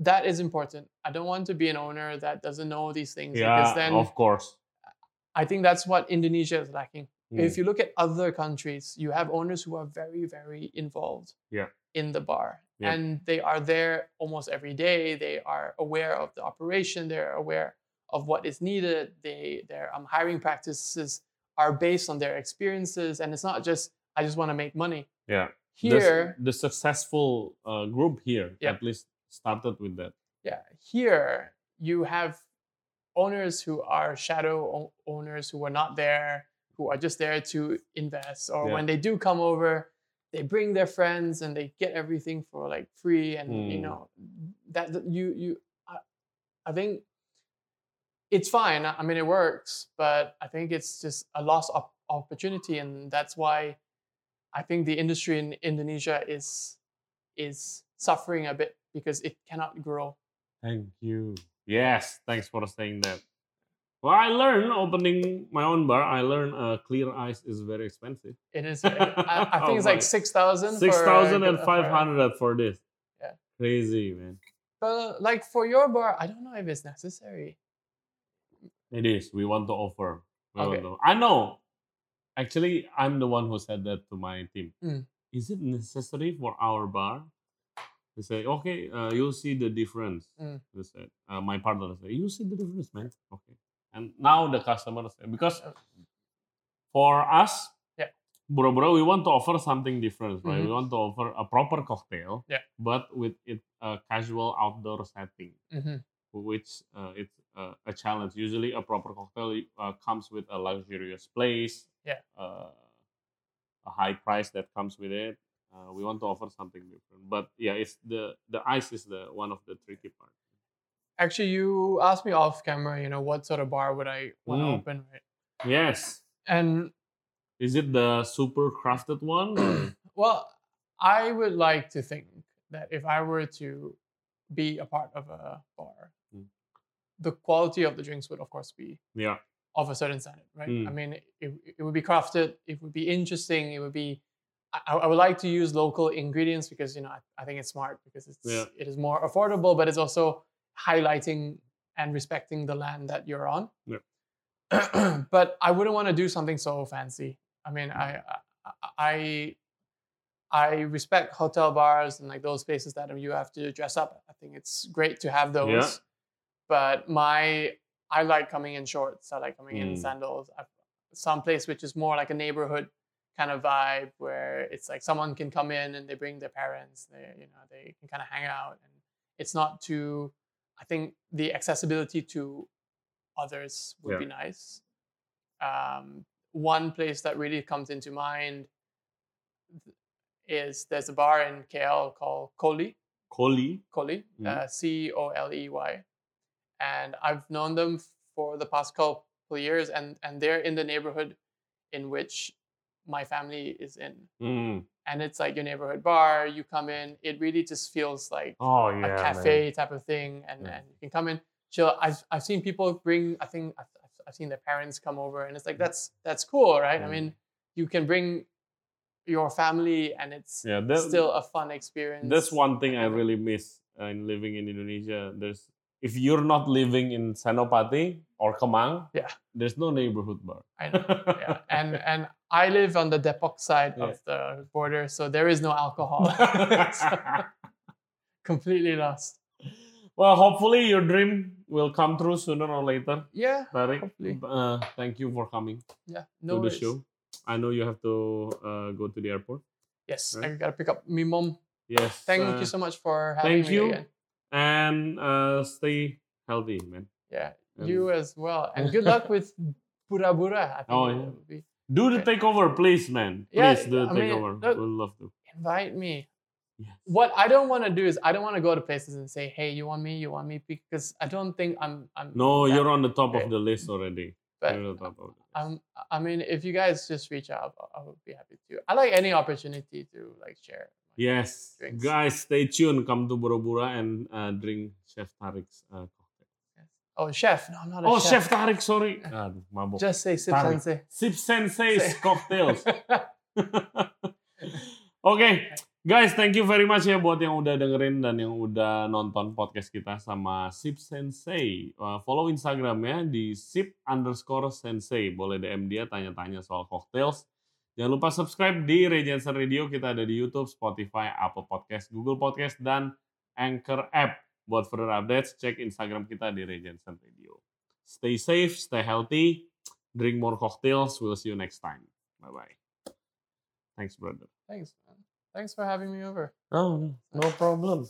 that 0.04 0.26
is 0.26 0.40
important. 0.40 0.88
I 1.04 1.10
don't 1.12 1.26
want 1.26 1.46
to 1.46 1.54
be 1.54 1.68
an 1.68 1.76
owner 1.76 2.16
that 2.18 2.42
doesn't 2.42 2.68
know 2.68 2.92
these 2.92 3.12
things 3.14 3.38
Yeah, 3.38 3.56
because 3.56 3.74
then 3.74 3.92
of 3.94 4.14
course. 4.14 4.56
I 5.34 5.44
think 5.44 5.62
that's 5.62 5.86
what 5.86 6.10
Indonesia 6.10 6.60
is 6.60 6.70
lacking. 6.70 7.08
If 7.30 7.52
Mm. 7.54 7.56
you 7.58 7.64
look 7.64 7.80
at 7.80 7.92
other 7.96 8.30
countries, 8.32 8.94
you 8.98 9.10
have 9.12 9.30
owners 9.30 9.62
who 9.62 9.74
are 9.76 9.86
very, 9.86 10.24
very 10.26 10.70
involved 10.74 11.32
Yeah. 11.50 11.68
in 11.94 12.12
the 12.12 12.20
bar. 12.20 12.60
Yeah. 12.78 12.92
And 12.92 13.20
they 13.24 13.40
are 13.40 13.60
there 13.60 14.10
almost 14.18 14.48
every 14.50 14.74
day. 14.74 15.14
They 15.16 15.40
are 15.40 15.74
aware 15.78 16.14
of 16.22 16.34
the 16.34 16.42
operation. 16.42 17.08
They're 17.08 17.32
aware 17.32 17.76
of 18.10 18.26
what 18.26 18.44
is 18.44 18.60
needed. 18.60 19.14
They 19.22 19.64
their 19.70 19.86
um, 19.94 20.04
hiring 20.04 20.40
practices 20.40 21.22
are 21.56 21.72
based 21.72 22.10
on 22.10 22.18
their 22.18 22.36
experiences. 22.36 23.20
And 23.20 23.32
it's 23.32 23.44
not 23.44 23.64
just 23.64 23.92
I 24.16 24.24
just 24.24 24.36
want 24.36 24.50
to 24.50 24.54
make 24.54 24.74
money. 24.74 25.06
Yeah. 25.26 25.48
The 25.80 25.88
Here, 25.88 26.36
the, 26.38 26.52
successful 26.52 27.56
uh, 27.64 27.86
group 27.86 28.20
here 28.24 28.56
Yeah. 28.60 28.72
at 28.72 28.82
least 28.82 29.06
started 29.32 29.80
with 29.80 29.96
that. 29.96 30.12
yeah, 30.44 30.62
here 30.78 31.54
you 31.78 32.04
have 32.04 32.42
owners 33.16 33.62
who 33.62 33.80
are 33.82 34.16
shadow 34.16 34.58
o- 34.66 34.92
owners 35.06 35.50
who 35.50 35.64
are 35.64 35.70
not 35.70 35.96
there, 35.96 36.46
who 36.76 36.90
are 36.90 36.96
just 36.98 37.18
there 37.18 37.40
to 37.40 37.78
invest, 37.94 38.50
or 38.50 38.66
Yeah. 38.68 38.74
when 38.74 38.86
they 38.86 38.96
do 38.96 39.18
come 39.18 39.40
over, 39.40 39.92
they 40.32 40.42
bring 40.42 40.72
their 40.74 40.86
friends 40.86 41.42
and 41.42 41.56
they 41.56 41.72
get 41.78 41.92
everything 41.92 42.42
for 42.42 42.68
like 42.68 42.88
free, 42.94 43.36
and 43.36 43.48
you 43.70 43.78
Mm. 43.78 43.82
know 43.82 44.10
that 44.72 44.92
that 44.92 45.04
you 45.06 45.32
you 45.36 45.50
I, 45.86 45.98
I 46.66 46.72
think 46.72 47.04
it's 48.30 48.48
fine. 48.48 48.84
I 48.86 48.94
I 48.98 49.02
mean, 49.02 49.16
it 49.16 49.26
works, 49.26 49.88
but 49.96 50.36
I 50.40 50.48
think 50.48 50.72
it's 50.72 51.00
just 51.00 51.26
a 51.34 51.42
lost 51.42 51.70
op- 51.74 51.94
opportunity, 52.08 52.78
and 52.78 53.10
that's 53.10 53.36
why 53.36 53.76
I 54.54 54.62
think 54.62 54.86
the 54.86 54.96
industry 54.98 55.38
in 55.38 55.54
Indonesia 55.62 56.24
is 56.26 56.78
is 57.36 57.84
suffering 57.96 58.46
a 58.46 58.54
bit 58.54 58.76
because 58.94 59.20
it 59.22 59.36
cannot 59.48 59.80
grow. 59.82 60.16
Thank 60.62 60.86
you. 61.00 61.34
Yes, 61.66 62.20
thanks 62.26 62.48
for 62.48 62.66
saying 62.66 63.00
that. 63.02 63.20
Well, 64.02 64.14
I 64.14 64.26
learned 64.28 64.72
opening 64.72 65.46
my 65.52 65.62
own 65.62 65.86
bar. 65.86 66.02
I 66.02 66.22
learned 66.22 66.54
uh, 66.54 66.78
clear 66.84 67.14
ice 67.14 67.42
is 67.44 67.60
very 67.60 67.86
expensive. 67.86 68.34
It 68.52 68.66
is. 68.66 68.84
I, 68.84 68.90
I 68.90 69.58
think 69.66 69.70
Oh 69.70 69.76
it's 69.76 69.86
like 69.86 70.02
six 70.02 70.32
thousand. 70.32 70.76
Six 70.78 70.96
thousand 71.02 71.44
and 71.44 71.58
five 71.60 71.86
hundred 71.86 72.32
for 72.34 72.56
this. 72.56 72.78
Yeah. 73.20 73.32
Crazy, 73.58 74.12
man. 74.14 74.38
But 74.80 75.22
like 75.22 75.44
for 75.44 75.66
your 75.66 75.86
bar, 75.88 76.16
I 76.18 76.26
don't 76.26 76.42
know 76.42 76.54
if 76.54 76.66
it's 76.66 76.84
necessary. 76.84 77.56
It 78.90 79.06
is. 79.06 79.30
We 79.32 79.44
want 79.44 79.68
to 79.68 79.72
offer. 79.72 80.22
We 80.54 80.62
Okay. 80.62 80.80
to- 80.82 80.98
I 81.02 81.14
know. 81.14 81.60
Actually, 82.36 82.88
I'm 82.98 83.18
the 83.20 83.28
one 83.28 83.46
who 83.48 83.58
said 83.58 83.84
that 83.84 84.08
to 84.08 84.16
my 84.16 84.48
team. 84.52 84.72
Mm. 84.82 85.06
Is 85.32 85.50
it 85.50 85.60
necessary 85.60 86.36
for 86.38 86.56
our 86.60 86.86
bar? 86.86 87.22
They 88.16 88.22
say, 88.22 88.44
okay, 88.44 88.90
uh, 88.90 89.10
you'll 89.12 89.32
see 89.32 89.54
the 89.54 89.70
difference. 89.70 90.28
Mm. 90.40 90.60
They 90.74 90.82
said, 90.82 91.08
uh, 91.28 91.40
my 91.40 91.58
partner 91.58 91.94
said, 92.00 92.10
you 92.10 92.28
see 92.28 92.44
the 92.44 92.56
difference, 92.56 92.92
man. 92.92 93.10
Okay. 93.32 93.54
And 93.94 94.12
now 94.18 94.48
the 94.50 94.60
customer 94.60 95.08
say, 95.08 95.26
because 95.30 95.60
Uh, 95.62 95.72
for 96.92 97.22
us, 97.42 97.68
Yeah. 97.98 98.10
Bro-bro, 98.48 98.92
we 98.94 99.02
want 99.02 99.24
to 99.24 99.30
offer 99.30 99.58
something 99.58 100.00
different, 100.00 100.44
right? 100.44 100.60
Mhm. 100.60 100.66
We 100.66 100.72
want 100.72 100.90
to 100.90 100.96
offer 100.96 101.26
a 101.36 101.44
proper 101.44 101.82
cocktail, 101.82 102.44
Yeah. 102.48 102.60
but 102.78 103.14
with 103.16 103.36
it 103.46 103.62
a 103.80 103.98
casual 104.10 104.56
outdoor 104.58 105.04
setting 105.04 105.54
Mhm. 105.70 106.04
which 106.32 106.82
uh, 106.94 107.12
it's 107.16 107.32
uh, 107.54 107.74
a 107.86 107.92
challenge. 107.92 108.32
Usually, 108.34 108.72
a 108.72 108.82
proper 108.82 109.12
cocktail 109.14 109.50
uh, 109.78 109.92
comes 110.06 110.30
with 110.30 110.46
a 110.48 110.58
luxurious 110.58 111.26
place, 111.36 111.86
Yeah. 112.04 112.20
uh, 112.36 112.72
a 113.86 113.90
high 113.90 114.14
price 114.14 114.48
that 114.50 114.66
comes 114.74 114.98
with 114.98 115.12
it. 115.12 115.38
Uh, 115.72 115.92
we 115.92 116.04
want 116.04 116.20
to 116.20 116.26
offer 116.26 116.48
something 116.50 116.82
different, 116.82 117.28
but 117.30 117.48
yeah, 117.56 117.72
it's 117.72 117.96
the 118.04 118.36
the 118.50 118.60
ice 118.66 118.92
is 118.92 119.04
the 119.04 119.26
one 119.32 119.50
of 119.50 119.58
the 119.66 119.74
tricky 119.86 120.10
part. 120.10 120.32
Actually, 121.18 121.48
you 121.48 122.00
asked 122.02 122.24
me 122.26 122.32
off 122.32 122.62
camera. 122.64 123.00
You 123.00 123.08
know 123.08 123.20
what 123.22 123.46
sort 123.46 123.60
of 123.60 123.70
bar 123.70 123.94
would 123.94 124.06
I 124.08 124.32
want 124.44 124.60
to 124.60 124.66
Mm. 124.66 124.74
open, 124.80 124.96
right? 125.10 125.22
Yes, 125.64 126.22
And 126.46 126.92
is 127.58 127.74
it 127.74 127.92
the 127.92 128.24
super 128.24 128.70
crafted 128.70 129.22
one? 129.22 129.54
well, 130.14 130.48
I 131.00 131.32
would 131.32 131.54
like 131.54 131.88
to 131.90 132.02
think 132.02 132.26
that 132.70 132.88
if 132.90 133.04
I 133.04 133.22
were 133.22 133.46
to 133.62 133.96
be 134.52 134.78
a 134.78 134.84
part 134.86 135.10
of 135.14 135.30
a 135.30 135.62
bar, 135.78 136.12
Mm. 136.34 136.48
the 137.20 137.32
quality 137.32 137.84
of 137.84 137.96
the 137.96 138.02
drinks 138.02 138.28
would, 138.30 138.40
of 138.40 138.50
course, 138.50 138.72
be 138.72 138.98
yeah, 139.14 139.38
of 139.76 139.90
a 139.90 139.94
certain 139.94 140.18
standard, 140.20 140.48
right? 140.54 140.68
I 140.68 140.90
Mm. 140.90 140.94
mean, 140.94 141.12
it, 141.40 141.54
it 141.78 141.82
would 141.82 141.94
be 141.94 142.02
crafted, 142.02 142.56
it 142.66 142.82
would 142.82 142.92
be 142.92 143.08
interesting, 143.08 143.72
it 143.72 143.78
would 143.80 143.92
be. 143.94 144.20
I, 144.74 144.94
I 144.94 145.06
would 145.06 145.16
like 145.26 145.38
to 145.38 145.48
use 145.48 145.74
local 145.74 146.08
ingredients 146.08 146.68
because 146.68 146.96
you 146.96 147.02
know 147.02 147.10
I, 147.10 147.18
I 147.40 147.44
think 147.44 147.58
it's 147.60 147.68
smart 147.70 148.00
because 148.04 148.26
it's 148.26 148.38
Yeah. 148.44 148.64
it 148.76 148.88
is 148.88 148.96
more 148.96 149.26
affordable, 149.28 149.76
but 149.76 149.88
it's 149.88 149.98
also 149.98 150.44
highlighting 150.86 151.58
and 151.98 152.14
respecting 152.14 152.66
the 152.66 152.74
land 152.74 153.08
that 153.10 153.28
you're 153.28 153.46
on. 153.46 153.68
Yeah. 153.86 153.98
but 155.30 155.56
I 155.60 155.70
wouldn't 155.70 155.94
want 155.94 156.08
to 156.08 156.14
do 156.14 156.28
something 156.28 156.56
so 156.56 156.86
fancy. 156.86 157.38
I 157.66 157.70
mean, 157.70 157.90
I, 157.90 158.22
I, 158.98 159.54
I 160.50 160.68
respect 160.80 161.34
hotel 161.34 161.70
bars 161.72 162.20
and 162.20 162.28
like 162.28 162.42
those 162.42 162.64
places 162.64 162.94
that 162.94 163.16
you 163.18 163.30
have 163.32 163.52
to 163.52 163.72
dress 163.72 163.96
up. 163.98 164.22
I 164.28 164.32
think 164.40 164.56
it's 164.56 164.86
great 164.86 165.20
to 165.20 165.30
have 165.30 165.52
those. 165.52 165.68
Yeah. 165.70 165.88
But 166.68 167.08
my, 167.08 167.72
I 168.10 168.22
like 168.22 168.50
coming 168.50 168.74
in 168.74 168.86
shorts. 168.86 169.32
I 169.32 169.38
like 169.38 169.56
coming 169.58 169.76
in 169.76 169.92
Mm. 169.94 169.98
sandals. 169.98 170.50
I, 170.58 170.62
some 171.14 171.42
place 171.42 171.68
which 171.68 171.84
is 171.84 171.94
more 171.94 172.16
like 172.16 172.30
a 172.30 172.34
neighborhood 172.34 172.88
kind 173.38 173.50
of 173.50 173.62
vibe 173.62 174.10
where 174.18 174.62
it's 174.70 174.88
like 174.88 175.02
someone 175.02 175.34
can 175.34 175.50
come 175.50 175.70
in 175.70 175.94
and 175.94 176.08
they 176.08 176.14
bring 176.14 176.38
their 176.38 176.50
parents. 176.50 177.06
They, 177.10 177.26
you 177.38 177.46
know, 177.46 177.62
they 177.70 177.94
can 177.98 178.08
kind 178.08 178.22
of 178.22 178.28
hang 178.28 178.46
out 178.46 178.78
and 178.84 178.92
it's 179.38 179.54
not 179.54 179.80
too. 179.80 180.32
I 180.80 180.84
think 180.84 181.14
the 181.32 181.54
accessibility 181.54 182.22
to 182.22 182.68
others 183.38 183.94
would 184.02 184.12
Yeah. 184.14 184.18
be 184.18 184.26
nice. 184.26 184.80
Um, 185.60 186.26
one 186.52 186.92
place 186.92 187.22
that 187.22 187.38
really 187.38 187.62
comes 187.62 187.88
into 187.90 188.10
mind 188.10 188.68
is 190.48 190.84
there's 190.90 191.08
a 191.08 191.12
bar 191.12 191.42
in 191.42 191.62
KL 191.72 192.14
called 192.14 192.50
Coley, 192.58 192.96
Coley. 193.30 193.80
Coley, 193.92 194.24
uh, 194.44 194.66
C 194.66 195.12
O 195.12 195.28
L 195.28 195.52
E 195.52 195.68
Y, 195.68 196.04
and 196.80 197.14
I've 197.22 197.48
known 197.48 197.74
them 197.74 198.00
for 198.34 198.58
the 198.58 198.66
past 198.66 198.94
couple 198.94 199.24
of 199.50 199.58
years, 199.58 199.88
and 199.88 200.18
and 200.22 200.40
they're 200.40 200.60
in 200.60 200.74
the 200.74 200.84
neighborhood 200.84 201.36
in 201.92 202.10
which 202.10 202.52
my 203.06 203.24
family 203.24 203.76
is 203.80 203.96
in, 203.96 204.14
Mm. 204.40 204.84
and 205.06 205.22
it's 205.22 205.40
like 205.40 205.54
your 205.56 205.64
neighborhood 205.64 206.02
bar. 206.02 206.46
You 206.46 206.62
come 206.64 206.88
in, 206.88 207.16
it 207.22 207.40
really 207.40 207.62
just 207.64 207.92
feels 207.92 208.30
like 208.30 208.56
Oh 208.60 208.88
a 208.88 209.00
yeah, 209.00 209.16
cafe 209.22 209.70
type 209.72 209.90
of 209.92 210.02
thing, 210.04 210.44
and, 210.48 210.62
Yeah. 210.66 210.76
and 210.78 210.84
you 210.90 210.96
can 211.00 211.10
come 211.10 211.28
in, 211.28 211.40
chill. 211.70 211.92
I've 212.00 212.22
I've 212.30 212.42
seen 212.42 212.62
people 212.62 212.92
bring. 213.02 213.36
I 213.40 213.46
think 213.46 213.74
I've, 213.78 213.86
I've- 214.02 214.08
seen 214.32 214.48
their 214.48 214.62
parents 214.64 214.96
come 214.98 215.18
over, 215.18 215.44
and 215.44 215.56
it's 215.58 215.66
like 215.66 215.76
that's 215.76 216.12
that's 216.24 216.44
cool, 216.46 216.80
right? 216.80 217.02
I 217.02 217.04
Mm. 217.04 217.10
mean, 217.10 217.26
you 217.74 217.84
can 217.86 218.06
bring 218.06 218.46
your 219.26 219.50
family, 219.50 220.14
and 220.14 220.32
it's 220.32 220.64
man. 220.64 220.72
Yeah, 220.72 220.80
that, 220.88 221.00
still 221.04 221.30
a 221.32 221.42
fun 221.42 221.70
experience. 221.70 222.26
that's 222.30 222.50
one 222.50 222.78
thing 222.80 222.96
I 222.96 223.06
really 223.06 223.36
miss 223.36 223.80
in 223.98 224.26
living 224.26 224.56
in 224.56 224.68
Indonesia. 224.72 225.34
There's 225.36 225.68
if 226.02 226.16
you're 226.16 226.42
not 226.42 226.66
living 226.66 227.12
in 227.12 227.34
Senopati 227.34 228.22
or 228.38 228.56
Kemang, 228.58 229.06
Yeah. 229.14 229.28
there's 229.54 229.76
no 229.78 229.90
neighborhood 229.90 230.40
bar. 230.42 230.62
I 230.80 230.88
know. 230.90 231.04
yeah, 231.38 231.58
and 231.70 231.94
and 232.10 232.26
I 232.52 232.68
live 232.68 232.96
on 233.00 233.08
the 233.08 233.18
Depok 233.18 233.58
side 233.58 233.94
Yeah. 233.96 234.04
of 234.12 234.20
the 234.28 234.66
border, 234.72 235.08
so 235.08 235.28
there 235.32 235.48
is 235.48 235.60
no 235.64 235.72
alcohol. 235.72 236.28
So, 236.92 237.08
completely 238.44 238.94
lost. 238.96 239.38
well, 240.16 240.36
hopefully 240.36 240.84
your 240.86 241.00
dream 241.00 241.56
will 241.68 241.90
come 241.90 242.18
true 242.18 242.36
sooner 242.36 242.66
or 242.68 242.84
later. 242.84 243.24
Yeah, 243.32 243.64
Tariq, 243.72 244.00
Hopefully. 244.00 244.38
uh, 244.44 244.78
thank 244.96 245.18
you 245.18 245.32
for 245.32 245.48
coming 245.48 245.82
yeah. 246.06 246.28
to 246.28 246.46
No 246.46 246.54
the 246.60 246.68
worries. 246.68 246.76
show. 246.78 247.00
I 247.46 247.56
know 247.56 247.70
you 247.70 247.82
have 247.88 248.00
to 248.02 248.52
uh, 248.62 248.90
go 248.92 249.08
to 249.08 249.20
the 249.20 249.30
airport. 249.30 249.62
Yes, 250.06 250.36
Right. 250.36 250.52
I 250.52 250.54
gotta 250.60 250.72
pick 250.76 250.88
up 250.92 251.08
my 251.08 251.24
mom. 251.24 251.56
Yes. 251.88 252.20
Thank 252.28 252.44
uh, 252.44 252.58
you 252.60 252.66
so 252.66 252.76
much 252.78 252.98
for 253.00 253.34
having 253.40 253.64
thank 253.64 253.72
me 253.72 253.76
Thank 253.78 253.80
you. 253.80 253.92
again. 253.92 254.06
And 254.52 255.18
uh, 255.18 255.64
stay 255.64 256.18
healthy, 256.46 256.80
man. 256.84 257.08
Yeah, 257.32 257.52
And 257.78 257.88
you 257.88 258.10
as 258.12 258.36
well, 258.36 258.68
and 258.76 258.92
good 258.92 259.04
luck 259.08 259.30
with 259.32 259.56
Bura 260.10 260.36
Bura. 260.36 260.76
I 260.76 260.84
think 260.84 260.92
Oh, 260.92 261.08
yeah. 261.48 261.64
Do 261.92 262.10
the 262.10 262.20
takeover, 262.22 262.74
please, 262.74 263.08
man. 263.10 263.46
Yeah, 263.52 263.74
Please 263.74 263.84
do 263.86 263.90
the 264.04 264.06
I 264.08 264.12
mean, 264.12 264.22
takeover. 264.24 264.62
look- 264.62 264.78
We'd 264.78 264.98
love 265.02 265.12
to. 265.18 265.32
invite 265.56 265.94
me. 265.94 266.28
Yes. 266.78 266.96
What 267.04 267.32
I 267.36 267.46
don't 267.48 267.68
want 267.68 267.84
to 267.84 267.90
do 267.90 268.04
is 268.06 268.18
I 268.22 268.32
don't 268.32 268.42
want 268.42 268.56
to 268.56 268.62
go 268.62 268.74
to 268.74 268.80
places 268.80 269.14
and 269.16 269.30
say, 269.30 269.48
"Hey, 269.56 269.70
you 269.70 269.86
want 269.86 270.02
me? 270.02 270.16
You 270.18 270.30
want 270.32 270.46
me?" 270.48 270.56
Because 270.66 271.14
I 271.20 271.26
don't 271.28 271.52
think 271.56 271.76
I'm. 271.80 272.08
I'm 272.16 272.32
No, 272.34 272.66
you're 272.66 272.88
on 272.90 273.02
the 273.02 273.10
top 273.20 273.34
Okay. 273.34 273.44
of 273.44 273.50
the 273.50 273.58
list 273.58 273.88
already. 273.88 274.34
But 274.60 274.74
you're 274.74 274.88
on 274.88 274.96
the 274.96 274.98
top 275.04 275.12
of 275.18 275.24
the 275.30 275.32
list. 275.36 275.38
um, 275.54 275.80
I 276.10 276.18
mean, 276.18 276.40
if 276.40 276.64
you 276.64 276.72
guys 276.72 277.06
just 277.06 277.30
reach 277.30 277.50
out, 277.50 277.74
I- 277.80 278.00
I 278.00 278.02
would 278.04 278.18
be 278.24 278.32
happy 278.32 278.56
to. 278.70 278.80
I 278.88 278.94
like 278.94 279.12
any 279.12 279.32
opportunity 279.32 280.00
to 280.14 280.34
like 280.40 280.56
share. 280.66 280.88
Yes, 281.14 281.76
drinks. 281.78 282.02
guys, 282.02 282.40
stay 282.40 282.66
tuned. 282.66 283.06
Come 283.06 283.28
to 283.28 283.36
Bora-Bora 283.36 283.88
and 284.00 284.26
uh, 284.32 284.50
drink 284.52 284.92
Chef 285.06 285.28
Tarik's 285.40 285.84
uh. 285.94 286.06
Oh, 287.12 287.28
chef? 287.30 287.68
No, 287.68 287.76
I'm 287.84 287.90
not 287.92 288.04
a 288.04 288.08
Oh, 288.08 288.16
chef. 288.18 288.44
Chef 288.44 288.44
Tarik, 288.48 288.80
sorry. 288.80 289.20
Aduh, 289.28 289.60
mabok. 289.68 290.00
Just 290.00 290.24
say 290.24 290.36
sip 290.40 290.54
Tarik. 290.56 290.80
sensei. 290.80 290.96
Sip 291.12 291.34
Sensei's 291.36 292.00
Say- 292.00 292.20
cocktails. 292.24 292.80
Oke, 295.22 295.48
guys, 296.02 296.34
thank 296.34 296.56
you 296.58 296.64
very 296.66 296.82
much 296.82 297.06
ya 297.06 297.14
buat 297.14 297.38
yang 297.38 297.54
udah 297.62 297.78
dengerin 297.78 298.18
dan 298.18 298.40
yang 298.42 298.56
udah 298.56 299.06
nonton 299.06 299.54
podcast 299.54 299.92
kita 299.92 300.18
sama 300.18 300.72
Sip 300.74 300.98
Sensei. 300.98 301.92
Uh, 301.94 302.18
follow 302.24 302.50
Instagramnya 302.50 303.28
di 303.28 303.54
sip 303.54 303.94
underscore 304.02 304.72
sensei. 304.74 305.30
Boleh 305.30 305.62
DM 305.62 305.86
dia 305.86 306.08
tanya-tanya 306.10 306.58
soal 306.64 306.90
cocktails. 306.90 307.46
Jangan 307.94 308.18
lupa 308.18 308.32
subscribe 308.32 308.82
di 308.82 309.04
Jensen 309.22 309.52
Radio. 309.52 309.86
Kita 309.86 310.16
ada 310.16 310.24
di 310.24 310.32
YouTube, 310.32 310.64
Spotify, 310.66 311.28
Apple 311.28 311.68
Podcast, 311.68 312.08
Google 312.08 312.40
Podcast, 312.40 312.80
dan 312.80 313.12
Anchor 313.54 314.08
App. 314.10 314.40
Buat 314.72 314.88
further 314.88 315.12
updates, 315.12 315.52
cek 315.60 315.76
Instagram 315.84 316.24
kita 316.24 316.48
di 316.48 316.64
Ray 316.64 316.80
Jensen 316.80 317.20
Radio. 317.20 317.60
Stay 318.08 318.40
safe, 318.40 318.80
stay 318.80 319.04
healthy, 319.04 319.68
drink 320.16 320.40
more 320.40 320.56
cocktails. 320.56 321.20
We'll 321.20 321.36
see 321.36 321.52
you 321.52 321.58
next 321.60 321.84
time. 321.84 322.08
Bye-bye. 322.40 322.72
Thanks, 324.00 324.16
brother. 324.16 324.48
Thanks, 324.72 324.96
man. 325.04 325.20
Thanks 325.52 325.76
for 325.76 325.84
having 325.84 326.08
me 326.08 326.24
over. 326.24 326.56
Oh, 326.72 327.12
no 327.36 327.52
problem. 327.60 328.08